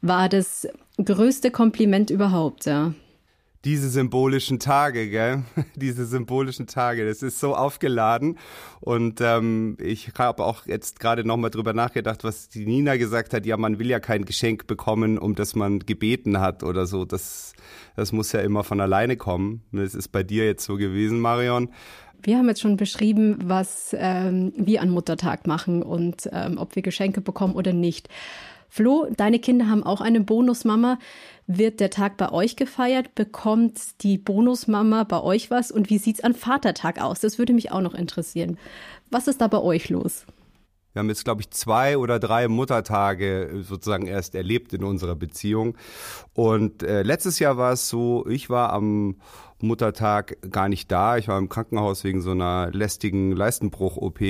war 0.00 0.30
das 0.30 0.66
größte 1.02 1.50
Kompliment 1.50 2.10
überhaupt, 2.10 2.64
ja 2.64 2.94
diese 3.64 3.88
symbolischen 3.88 4.58
Tage, 4.58 5.08
gell? 5.08 5.44
Diese 5.76 6.04
symbolischen 6.04 6.66
Tage, 6.66 7.06
das 7.06 7.22
ist 7.22 7.38
so 7.38 7.54
aufgeladen. 7.54 8.38
Und 8.80 9.20
ähm, 9.20 9.76
ich 9.80 10.10
habe 10.18 10.44
auch 10.44 10.66
jetzt 10.66 10.98
gerade 10.98 11.24
nochmal 11.24 11.50
drüber 11.50 11.72
nachgedacht, 11.72 12.24
was 12.24 12.48
die 12.48 12.66
Nina 12.66 12.96
gesagt 12.96 13.32
hat. 13.32 13.46
Ja, 13.46 13.56
man 13.56 13.78
will 13.78 13.88
ja 13.88 14.00
kein 14.00 14.24
Geschenk 14.24 14.66
bekommen, 14.66 15.16
um 15.16 15.36
das 15.36 15.54
man 15.54 15.78
gebeten 15.80 16.40
hat 16.40 16.64
oder 16.64 16.86
so. 16.86 17.04
Das, 17.04 17.52
das 17.94 18.10
muss 18.10 18.32
ja 18.32 18.40
immer 18.40 18.64
von 18.64 18.80
alleine 18.80 19.16
kommen. 19.16 19.62
Das 19.70 19.94
ist 19.94 20.08
bei 20.08 20.24
dir 20.24 20.44
jetzt 20.44 20.64
so 20.64 20.76
gewesen, 20.76 21.20
Marion. 21.20 21.70
Wir 22.24 22.38
haben 22.38 22.48
jetzt 22.48 22.60
schon 22.60 22.76
beschrieben, 22.76 23.36
was 23.44 23.96
ähm, 23.98 24.52
wir 24.56 24.80
an 24.80 24.90
Muttertag 24.90 25.46
machen 25.46 25.82
und 25.82 26.28
ähm, 26.32 26.56
ob 26.56 26.76
wir 26.76 26.82
Geschenke 26.82 27.20
bekommen 27.20 27.54
oder 27.54 27.72
nicht. 27.72 28.08
Flo, 28.74 29.06
deine 29.14 29.38
Kinder 29.38 29.68
haben 29.68 29.82
auch 29.82 30.00
eine 30.00 30.22
Bonusmama. 30.22 30.98
Wird 31.46 31.78
der 31.78 31.90
Tag 31.90 32.16
bei 32.16 32.32
euch 32.32 32.56
gefeiert? 32.56 33.14
Bekommt 33.14 34.02
die 34.02 34.16
Bonusmama 34.16 35.04
bei 35.04 35.20
euch 35.20 35.50
was? 35.50 35.70
Und 35.70 35.90
wie 35.90 35.98
sieht's 35.98 36.24
an 36.24 36.32
Vatertag 36.32 36.98
aus? 36.98 37.20
Das 37.20 37.38
würde 37.38 37.52
mich 37.52 37.70
auch 37.70 37.82
noch 37.82 37.92
interessieren. 37.92 38.56
Was 39.10 39.28
ist 39.28 39.42
da 39.42 39.48
bei 39.48 39.58
euch 39.58 39.90
los? 39.90 40.24
Wir 40.94 41.00
haben 41.00 41.10
jetzt, 41.10 41.24
glaube 41.24 41.42
ich, 41.42 41.50
zwei 41.50 41.98
oder 41.98 42.18
drei 42.18 42.48
Muttertage 42.48 43.62
sozusagen 43.62 44.06
erst 44.06 44.34
erlebt 44.34 44.72
in 44.72 44.84
unserer 44.84 45.16
Beziehung. 45.16 45.76
Und 46.32 46.82
äh, 46.82 47.02
letztes 47.02 47.38
Jahr 47.40 47.58
war 47.58 47.72
es 47.72 47.90
so, 47.90 48.26
ich 48.26 48.48
war 48.48 48.72
am 48.72 49.16
Muttertag 49.62 50.36
gar 50.50 50.68
nicht 50.68 50.90
da. 50.90 51.16
Ich 51.16 51.28
war 51.28 51.38
im 51.38 51.48
Krankenhaus 51.48 52.04
wegen 52.04 52.20
so 52.20 52.32
einer 52.32 52.70
lästigen 52.72 53.32
Leistenbruch-OP 53.32 54.20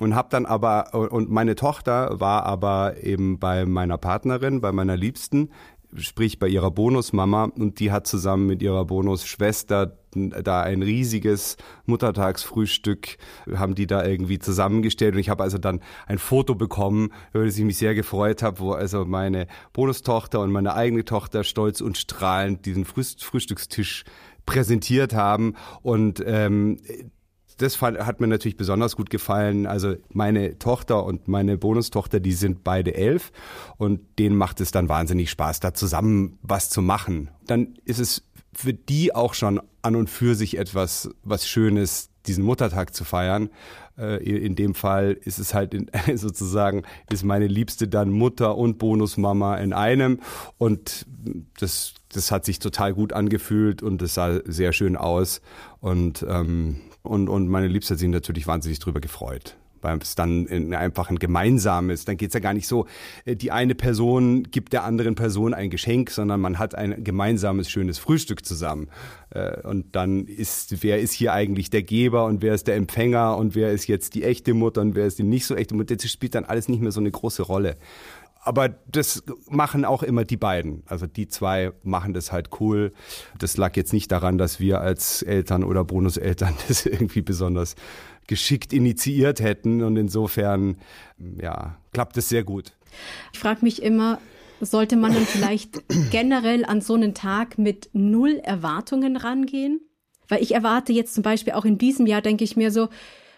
und 0.00 0.14
habe 0.14 0.28
dann 0.30 0.46
aber 0.46 0.94
und 0.94 1.30
meine 1.30 1.54
Tochter 1.54 2.20
war 2.20 2.44
aber 2.44 3.02
eben 3.02 3.38
bei 3.38 3.66
meiner 3.66 3.98
Partnerin, 3.98 4.60
bei 4.60 4.72
meiner 4.72 4.96
Liebsten 4.96 5.50
sprich 5.96 6.38
bei 6.38 6.48
ihrer 6.48 6.70
Bonusmama 6.70 7.44
und 7.44 7.80
die 7.80 7.90
hat 7.90 8.06
zusammen 8.06 8.46
mit 8.46 8.62
ihrer 8.62 8.84
Bonusschwester 8.84 9.96
da 10.14 10.62
ein 10.62 10.82
riesiges 10.82 11.56
Muttertagsfrühstück 11.86 13.18
haben 13.54 13.74
die 13.74 13.86
da 13.86 14.04
irgendwie 14.04 14.38
zusammengestellt 14.38 15.14
und 15.14 15.20
ich 15.20 15.28
habe 15.28 15.42
also 15.42 15.58
dann 15.58 15.80
ein 16.06 16.18
Foto 16.18 16.54
bekommen, 16.54 17.12
über 17.32 17.44
das 17.44 17.58
ich 17.58 17.64
mich 17.64 17.78
sehr 17.78 17.94
gefreut 17.94 18.42
habe, 18.42 18.60
wo 18.60 18.72
also 18.72 19.04
meine 19.04 19.46
Bonustochter 19.72 20.40
und 20.40 20.50
meine 20.50 20.74
eigene 20.74 21.04
Tochter 21.04 21.44
stolz 21.44 21.80
und 21.80 21.96
strahlend 21.98 22.66
diesen 22.66 22.84
Frühstückstisch 22.84 24.04
präsentiert 24.48 25.14
haben 25.14 25.54
und 25.82 26.22
ähm, 26.26 26.78
das 27.58 27.82
hat 27.82 28.20
mir 28.20 28.28
natürlich 28.28 28.56
besonders 28.56 28.96
gut 28.96 29.10
gefallen. 29.10 29.66
Also 29.66 29.96
meine 30.10 30.58
Tochter 30.58 31.04
und 31.04 31.26
meine 31.28 31.58
Bonustochter, 31.58 32.20
die 32.20 32.32
sind 32.32 32.62
beide 32.64 32.94
elf 32.94 33.32
und 33.76 34.00
denen 34.18 34.36
macht 34.36 34.60
es 34.60 34.70
dann 34.70 34.88
wahnsinnig 34.88 35.30
Spaß, 35.30 35.60
da 35.60 35.74
zusammen 35.74 36.38
was 36.42 36.70
zu 36.70 36.82
machen. 36.82 37.30
Dann 37.46 37.74
ist 37.84 37.98
es 37.98 38.22
für 38.54 38.72
die 38.72 39.14
auch 39.14 39.34
schon 39.34 39.60
an 39.82 39.96
und 39.96 40.08
für 40.08 40.34
sich 40.34 40.56
etwas, 40.56 41.10
was 41.24 41.48
Schönes, 41.48 42.10
diesen 42.28 42.44
Muttertag 42.44 42.94
zu 42.94 43.04
feiern. 43.04 43.50
Äh, 43.98 44.22
in 44.22 44.54
dem 44.54 44.74
Fall 44.74 45.18
ist 45.24 45.38
es 45.38 45.54
halt 45.54 45.74
in, 45.74 45.90
sozusagen, 46.16 46.82
ist 47.10 47.24
meine 47.24 47.46
Liebste 47.46 47.88
dann 47.88 48.10
Mutter 48.10 48.56
und 48.56 48.78
Bonusmama 48.78 49.56
in 49.56 49.72
einem. 49.72 50.20
Und 50.58 51.06
das, 51.58 51.94
das 52.12 52.30
hat 52.30 52.44
sich 52.44 52.58
total 52.58 52.94
gut 52.94 53.12
angefühlt 53.12 53.82
und 53.82 54.00
es 54.02 54.14
sah 54.14 54.40
sehr 54.44 54.72
schön 54.72 54.96
aus. 54.96 55.40
Und, 55.80 56.24
ähm, 56.28 56.80
und, 57.02 57.28
und 57.28 57.48
meine 57.48 57.68
Liebste 57.68 57.94
hat 57.94 57.98
sich 57.98 58.08
natürlich 58.08 58.46
wahnsinnig 58.46 58.78
drüber 58.78 59.00
gefreut 59.00 59.56
weil 59.82 59.98
es 59.98 60.14
dann 60.14 60.72
einfach 60.74 61.10
ein 61.10 61.18
gemeinsames, 61.18 62.04
dann 62.04 62.16
geht 62.16 62.28
es 62.28 62.34
ja 62.34 62.40
gar 62.40 62.54
nicht 62.54 62.66
so, 62.66 62.86
äh, 63.24 63.36
die 63.36 63.50
eine 63.50 63.74
Person 63.74 64.44
gibt 64.44 64.72
der 64.72 64.84
anderen 64.84 65.14
Person 65.14 65.54
ein 65.54 65.70
Geschenk, 65.70 66.10
sondern 66.10 66.40
man 66.40 66.58
hat 66.58 66.74
ein 66.74 67.04
gemeinsames, 67.04 67.70
schönes 67.70 67.98
Frühstück 67.98 68.44
zusammen. 68.44 68.88
Äh, 69.30 69.60
und 69.66 69.94
dann 69.94 70.26
ist, 70.26 70.82
wer 70.82 71.00
ist 71.00 71.12
hier 71.12 71.32
eigentlich 71.32 71.70
der 71.70 71.82
Geber 71.82 72.24
und 72.24 72.42
wer 72.42 72.54
ist 72.54 72.66
der 72.66 72.76
Empfänger 72.76 73.36
und 73.36 73.54
wer 73.54 73.72
ist 73.72 73.86
jetzt 73.86 74.14
die 74.14 74.24
echte 74.24 74.54
Mutter 74.54 74.80
und 74.80 74.94
wer 74.94 75.06
ist 75.06 75.18
die 75.18 75.24
nicht 75.24 75.46
so 75.46 75.54
echte 75.54 75.74
Mutter, 75.74 75.96
das 75.96 76.10
spielt 76.10 76.34
dann 76.34 76.44
alles 76.44 76.68
nicht 76.68 76.80
mehr 76.80 76.92
so 76.92 77.00
eine 77.00 77.10
große 77.10 77.42
Rolle. 77.42 77.76
Aber 78.40 78.70
das 78.86 79.22
machen 79.50 79.84
auch 79.84 80.02
immer 80.02 80.24
die 80.24 80.36
beiden. 80.36 80.82
Also 80.86 81.06
die 81.06 81.28
zwei 81.28 81.72
machen 81.82 82.14
das 82.14 82.32
halt 82.32 82.48
cool. 82.60 82.92
Das 83.38 83.56
lag 83.56 83.76
jetzt 83.76 83.92
nicht 83.92 84.10
daran, 84.10 84.38
dass 84.38 84.60
wir 84.60 84.80
als 84.80 85.22
Eltern 85.22 85.64
oder 85.64 85.84
Bonuseltern 85.84 86.54
das 86.68 86.86
irgendwie 86.86 87.20
besonders 87.20 87.74
geschickt 88.28 88.72
initiiert 88.72 89.40
hätten. 89.40 89.82
Und 89.82 89.96
insofern, 89.96 90.76
ja, 91.18 91.76
klappt 91.92 92.16
es 92.16 92.28
sehr 92.28 92.44
gut. 92.44 92.72
Ich 93.32 93.40
frage 93.40 93.64
mich 93.64 93.82
immer, 93.82 94.20
sollte 94.60 94.96
man 94.96 95.12
dann 95.12 95.26
vielleicht 95.26 95.82
generell 96.12 96.64
an 96.64 96.80
so 96.80 96.94
einen 96.94 97.14
Tag 97.14 97.58
mit 97.58 97.90
null 97.92 98.40
Erwartungen 98.44 99.16
rangehen? 99.16 99.80
Weil 100.28 100.42
ich 100.42 100.54
erwarte 100.54 100.92
jetzt 100.92 101.14
zum 101.14 101.22
Beispiel 101.22 101.54
auch 101.54 101.64
in 101.64 101.78
diesem 101.78 102.06
Jahr, 102.06 102.20
denke 102.20 102.44
ich 102.44 102.56
mir 102.56 102.70
so, 102.70 102.88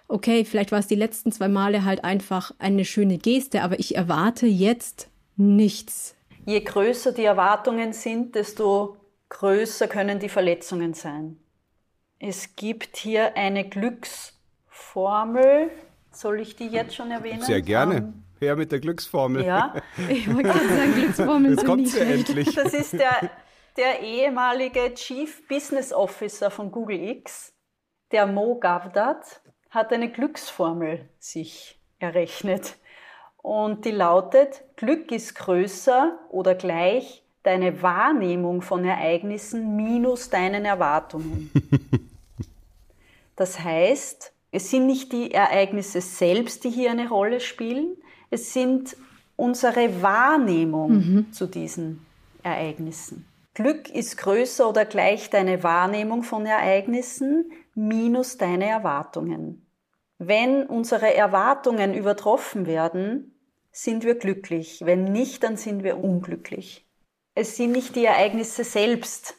okay, 0.09 0.45
vielleicht 0.45 0.73
war 0.73 0.81
es 0.81 0.89
die 0.89 0.97
letzten 0.97 1.31
zwei 1.31 1.49
Male 1.49 1.85
halt 1.85 2.05
einfach 2.05 2.53
eine 2.59 2.85
schöne 2.85 3.19
Geste, 3.19 3.63
aber 3.63 3.79
ich 3.79 3.95
erwarte 3.95 4.47
jetzt 4.47 5.09
nichts. 5.37 6.17
Je 6.47 6.61
größer 6.61 7.13
die 7.13 7.25
Erwartungen 7.25 7.93
sind, 7.93 8.35
desto 8.35 8.97
größer 9.29 9.87
können 9.87 10.19
die 10.19 10.29
Verletzungen 10.29 10.95
sein. 10.95 11.37
Es 12.19 12.57
gibt 12.57 12.97
hier 12.97 13.37
eine 13.37 13.63
Glücks- 13.63 14.40
Glücksformel. 14.81 15.71
Soll 16.11 16.41
ich 16.41 16.57
die 16.57 16.69
jetzt 16.69 16.95
schon 16.95 17.11
erwähnen? 17.11 17.43
Sehr 17.43 17.63
gerne. 17.63 17.97
Ähm, 17.97 18.25
Her 18.41 18.57
mit 18.57 18.73
der 18.73 18.81
Glücksformel. 18.81 19.45
Ja, 19.45 19.75
ich 20.09 20.27
wollte 20.29 20.49
gerade 20.49 20.69
sagen, 20.69 20.95
Glücksformel 20.95 21.51
Jetzt 21.53 21.67
kommt 21.67 21.89
sie 21.89 22.01
endlich. 22.01 22.55
Das 22.55 22.73
ist 22.73 22.95
der, 22.95 23.31
der 23.77 24.01
ehemalige 24.01 24.95
Chief 24.95 25.47
Business 25.47 25.93
Officer 25.93 26.51
von 26.51 26.71
Google 26.73 27.01
X, 27.01 27.53
der 28.13 28.27
Mo 28.27 28.59
Gavdat, 28.59 29.43
hat 29.69 29.93
eine 29.93 30.11
Glücksformel 30.11 31.09
sich 31.19 31.79
errechnet. 31.99 32.77
Und 33.37 33.85
die 33.85 33.91
lautet, 33.91 34.65
Glück 34.77 35.13
ist 35.13 35.35
größer 35.35 36.19
oder 36.31 36.55
gleich 36.55 37.23
deine 37.43 37.83
Wahrnehmung 37.83 38.63
von 38.63 38.85
Ereignissen 38.85 39.77
minus 39.77 40.31
deinen 40.31 40.65
Erwartungen. 40.65 41.51
Das 43.37 43.59
heißt, 43.59 44.35
es 44.53 44.71
sind 44.71 44.87
nicht 44.87 45.13
die 45.13 45.33
Ereignisse 45.33 46.01
selbst, 46.01 46.65
die 46.65 46.71
hier 46.71 46.91
eine 46.91 47.09
Rolle 47.09 47.41
spielen, 47.41 47.97
es 48.31 48.53
sind 48.53 48.97
unsere 49.37 50.03
Wahrnehmung 50.03 50.93
mhm. 50.93 51.33
zu 51.33 51.47
diesen 51.47 52.05
Ereignissen. 52.43 53.27
Glück 53.55 53.89
ist 53.91 54.17
größer 54.17 54.69
oder 54.69 54.85
gleich 54.85 55.31
deine 55.31 55.63
Wahrnehmung 55.63 56.23
von 56.23 56.47
Ereignissen 56.47 57.51
minus 57.75 58.39
deine 58.39 58.67
Erwartungen. 58.67 59.67
Wenn 60.19 60.67
unsere 60.67 61.15
Erwartungen 61.15 61.95
übertroffen 61.95 62.67
werden, 62.67 63.35
sind 63.73 64.05
wir 64.05 64.17
glücklich. 64.17 64.83
Wenn 64.85 65.05
nicht, 65.05 65.43
dann 65.43 65.57
sind 65.57 65.83
wir 65.83 66.03
unglücklich. 66.03 66.87
Es 67.35 67.57
sind 67.57 67.73
nicht 67.73 67.97
die 67.97 68.05
Ereignisse 68.05 68.65
selbst, 68.65 69.37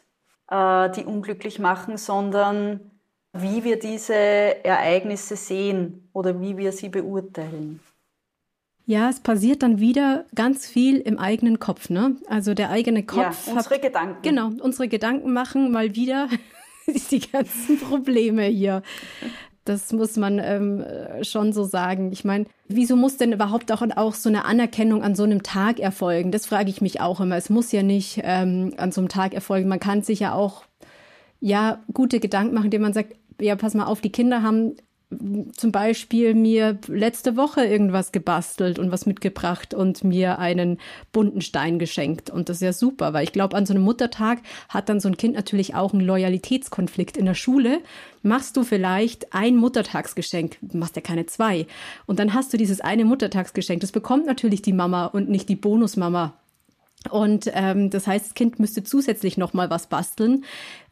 äh, 0.49 0.89
die 0.91 1.05
unglücklich 1.05 1.59
machen, 1.59 1.97
sondern 1.97 2.90
wie 3.33 3.63
wir 3.63 3.79
diese 3.79 4.13
Ereignisse 4.13 5.35
sehen 5.35 6.09
oder 6.13 6.39
wie 6.41 6.57
wir 6.57 6.71
sie 6.71 6.89
beurteilen. 6.89 7.79
Ja, 8.85 9.09
es 9.09 9.19
passiert 9.19 9.63
dann 9.63 9.79
wieder 9.79 10.25
ganz 10.35 10.65
viel 10.67 10.97
im 10.97 11.17
eigenen 11.17 11.59
Kopf, 11.59 11.89
ne? 11.89 12.17
Also 12.27 12.53
der 12.53 12.71
eigene 12.71 13.03
Kopf. 13.03 13.47
Ja, 13.47 13.53
unsere 13.53 13.75
hat, 13.75 13.81
Gedanken. 13.81 14.21
Genau, 14.21 14.51
unsere 14.61 14.87
Gedanken 14.87 15.31
machen 15.31 15.71
mal 15.71 15.95
wieder 15.95 16.27
die 17.11 17.19
ganzen 17.19 17.79
Probleme 17.79 18.43
hier. 18.45 18.81
Das 19.63 19.93
muss 19.93 20.17
man 20.17 20.39
ähm, 20.39 20.83
schon 21.21 21.53
so 21.53 21.63
sagen. 21.63 22.11
Ich 22.11 22.25
meine, 22.25 22.47
wieso 22.67 22.95
muss 22.95 23.17
denn 23.17 23.31
überhaupt 23.31 23.71
auch, 23.71 23.83
auch 23.95 24.15
so 24.15 24.27
eine 24.27 24.43
Anerkennung 24.43 25.03
an 25.03 25.13
so 25.13 25.23
einem 25.23 25.43
Tag 25.43 25.79
erfolgen? 25.79 26.31
Das 26.31 26.47
frage 26.47 26.69
ich 26.69 26.81
mich 26.81 26.99
auch 26.99 27.21
immer. 27.21 27.37
Es 27.37 27.51
muss 27.51 27.71
ja 27.71 27.83
nicht 27.83 28.21
ähm, 28.23 28.73
an 28.77 28.91
so 28.91 29.01
einem 29.01 29.09
Tag 29.09 29.35
erfolgen. 29.35 29.69
Man 29.69 29.79
kann 29.79 30.01
sich 30.01 30.19
ja 30.19 30.33
auch 30.33 30.63
ja 31.39 31.83
gute 31.93 32.19
Gedanken 32.19 32.55
machen, 32.55 32.65
indem 32.65 32.81
man 32.81 32.93
sagt, 32.93 33.15
ja, 33.41 33.55
pass 33.55 33.73
mal 33.73 33.85
auf, 33.85 34.01
die 34.01 34.11
Kinder 34.11 34.43
haben 34.43 34.75
zum 35.57 35.71
Beispiel 35.71 36.33
mir 36.33 36.79
letzte 36.87 37.35
Woche 37.35 37.65
irgendwas 37.65 38.11
gebastelt 38.11 38.79
und 38.79 38.91
was 38.91 39.05
mitgebracht 39.05 39.73
und 39.73 40.03
mir 40.03 40.39
einen 40.39 40.79
bunten 41.11 41.41
Stein 41.41 41.79
geschenkt. 41.79 42.29
Und 42.29 42.47
das 42.47 42.57
ist 42.57 42.61
ja 42.61 42.73
super, 42.73 43.11
weil 43.11 43.25
ich 43.25 43.33
glaube, 43.33 43.57
an 43.57 43.65
so 43.65 43.73
einem 43.73 43.83
Muttertag 43.83 44.39
hat 44.69 44.87
dann 44.87 45.01
so 45.01 45.09
ein 45.09 45.17
Kind 45.17 45.35
natürlich 45.35 45.75
auch 45.75 45.93
einen 45.93 46.01
Loyalitätskonflikt 46.01 47.17
in 47.17 47.25
der 47.25 47.33
Schule. 47.33 47.79
Machst 48.23 48.55
du 48.55 48.63
vielleicht 48.63 49.33
ein 49.33 49.57
Muttertagsgeschenk, 49.57 50.57
machst 50.73 50.95
ja 50.95 51.01
keine 51.01 51.25
zwei. 51.25 51.67
Und 52.05 52.19
dann 52.19 52.33
hast 52.33 52.53
du 52.53 52.57
dieses 52.57 52.79
eine 52.79 53.03
Muttertagsgeschenk. 53.03 53.81
Das 53.81 53.91
bekommt 53.91 54.25
natürlich 54.25 54.61
die 54.61 54.73
Mama 54.73 55.07
und 55.07 55.29
nicht 55.29 55.49
die 55.49 55.55
Bonusmama. 55.57 56.33
Und 57.09 57.51
ähm, 57.53 57.89
das 57.89 58.07
heißt, 58.07 58.27
das 58.27 58.33
Kind 58.35 58.59
müsste 58.59 58.83
zusätzlich 58.83 59.35
noch 59.35 59.53
mal 59.53 59.69
was 59.69 59.87
basteln 59.87 60.45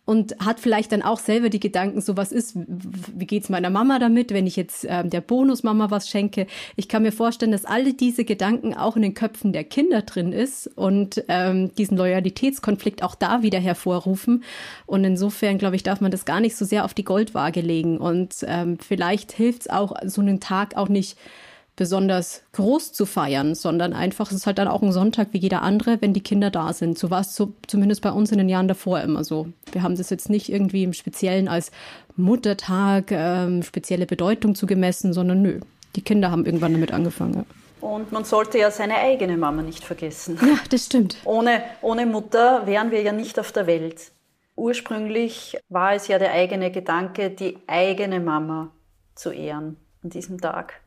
und 0.09 0.35
hat 0.43 0.59
vielleicht 0.59 0.91
dann 0.91 1.03
auch 1.03 1.19
selber 1.19 1.49
die 1.49 1.59
Gedanken, 1.59 2.01
so 2.01 2.17
was 2.17 2.31
ist, 2.31 2.55
wie 2.55 3.27
geht's 3.27 3.47
meiner 3.47 3.69
Mama 3.69 3.99
damit, 3.99 4.33
wenn 4.33 4.47
ich 4.47 4.55
jetzt 4.55 4.87
ähm, 4.89 5.11
der 5.11 5.21
Bonusmama 5.21 5.91
was 5.91 6.09
schenke. 6.09 6.47
Ich 6.75 6.87
kann 6.87 7.03
mir 7.03 7.11
vorstellen, 7.11 7.51
dass 7.51 7.63
alle 7.63 7.93
diese 7.93 8.25
Gedanken 8.25 8.73
auch 8.73 8.95
in 8.95 9.03
den 9.03 9.13
Köpfen 9.13 9.53
der 9.53 9.65
Kinder 9.65 10.01
drin 10.01 10.33
ist 10.33 10.65
und 10.65 11.23
ähm, 11.27 11.75
diesen 11.75 11.95
Loyalitätskonflikt 11.95 13.03
auch 13.03 13.13
da 13.13 13.43
wieder 13.43 13.59
hervorrufen. 13.59 14.43
Und 14.87 15.03
insofern, 15.03 15.59
glaube 15.59 15.75
ich, 15.75 15.83
darf 15.83 16.01
man 16.01 16.09
das 16.09 16.25
gar 16.25 16.39
nicht 16.39 16.55
so 16.55 16.65
sehr 16.65 16.85
auf 16.85 16.95
die 16.95 17.03
Goldwaage 17.03 17.61
legen. 17.61 17.99
Und 17.99 18.37
ähm, 18.47 18.79
vielleicht 18.79 19.31
hilft 19.31 19.61
es 19.61 19.69
auch, 19.69 19.93
so 20.05 20.21
einen 20.21 20.39
Tag 20.39 20.75
auch 20.75 20.89
nicht 20.89 21.19
besonders 21.79 22.43
groß 22.51 22.91
zu 22.91 23.05
feiern, 23.05 23.55
sondern 23.55 23.93
einfach, 23.93 24.31
es 24.31 24.35
ist 24.35 24.45
halt 24.45 24.57
dann 24.57 24.67
auch 24.67 24.81
ein 24.81 24.91
Sonntag 24.91 25.29
wie 25.31 25.37
jeder 25.37 25.61
andere, 25.61 26.01
wenn 26.01 26.13
die 26.13 26.19
Kinder 26.19 26.51
da 26.51 26.73
sind. 26.73 26.99
So 26.99 27.09
war 27.09 27.21
es 27.21 27.35
so, 27.35 27.53
zumindest 27.67 28.01
bei 28.01 28.11
uns 28.11 28.33
in 28.33 28.37
den 28.37 28.49
Jahren 28.49 28.67
davor 28.67 28.99
immer 28.99 29.23
so. 29.23 29.47
Wir 29.71 29.81
haben 29.81 29.95
das 29.95 30.09
jetzt 30.09 30.29
nicht 30.29 30.49
irgendwie 30.49 30.83
im 30.83 30.91
Speziellen 30.91 31.47
als 31.47 31.71
Muttertag 32.17 33.11
ähm, 33.11 33.63
spezielle 33.63 34.05
Bedeutung 34.05 34.55
zugemessen, 34.55 35.13
sondern 35.13 35.41
nö, 35.41 35.61
die 35.95 36.01
Kinder 36.01 36.31
haben 36.31 36.45
irgendwann 36.45 36.73
damit 36.73 36.91
angefangen. 36.91 37.45
Und 37.79 38.11
man 38.11 38.25
sollte 38.25 38.57
ja 38.57 38.71
seine 38.71 38.95
eigene 38.97 39.37
Mama 39.37 39.61
nicht 39.61 39.85
vergessen. 39.85 40.37
Ja, 40.41 40.59
das 40.69 40.87
stimmt. 40.87 41.15
Ohne, 41.23 41.63
ohne 41.81 42.05
Mutter 42.05 42.67
wären 42.67 42.91
wir 42.91 43.01
ja 43.01 43.13
nicht 43.13 43.39
auf 43.39 43.53
der 43.53 43.67
Welt. 43.67 44.11
Ursprünglich 44.57 45.57
war 45.69 45.93
es 45.93 46.09
ja 46.09 46.19
der 46.19 46.33
eigene 46.33 46.71
Gedanke, 46.71 47.29
die 47.29 47.57
eigene 47.67 48.19
Mama 48.19 48.71
zu 49.15 49.31
ehren 49.31 49.77
an 50.03 50.09
diesem 50.09 50.41
Tag. 50.41 50.81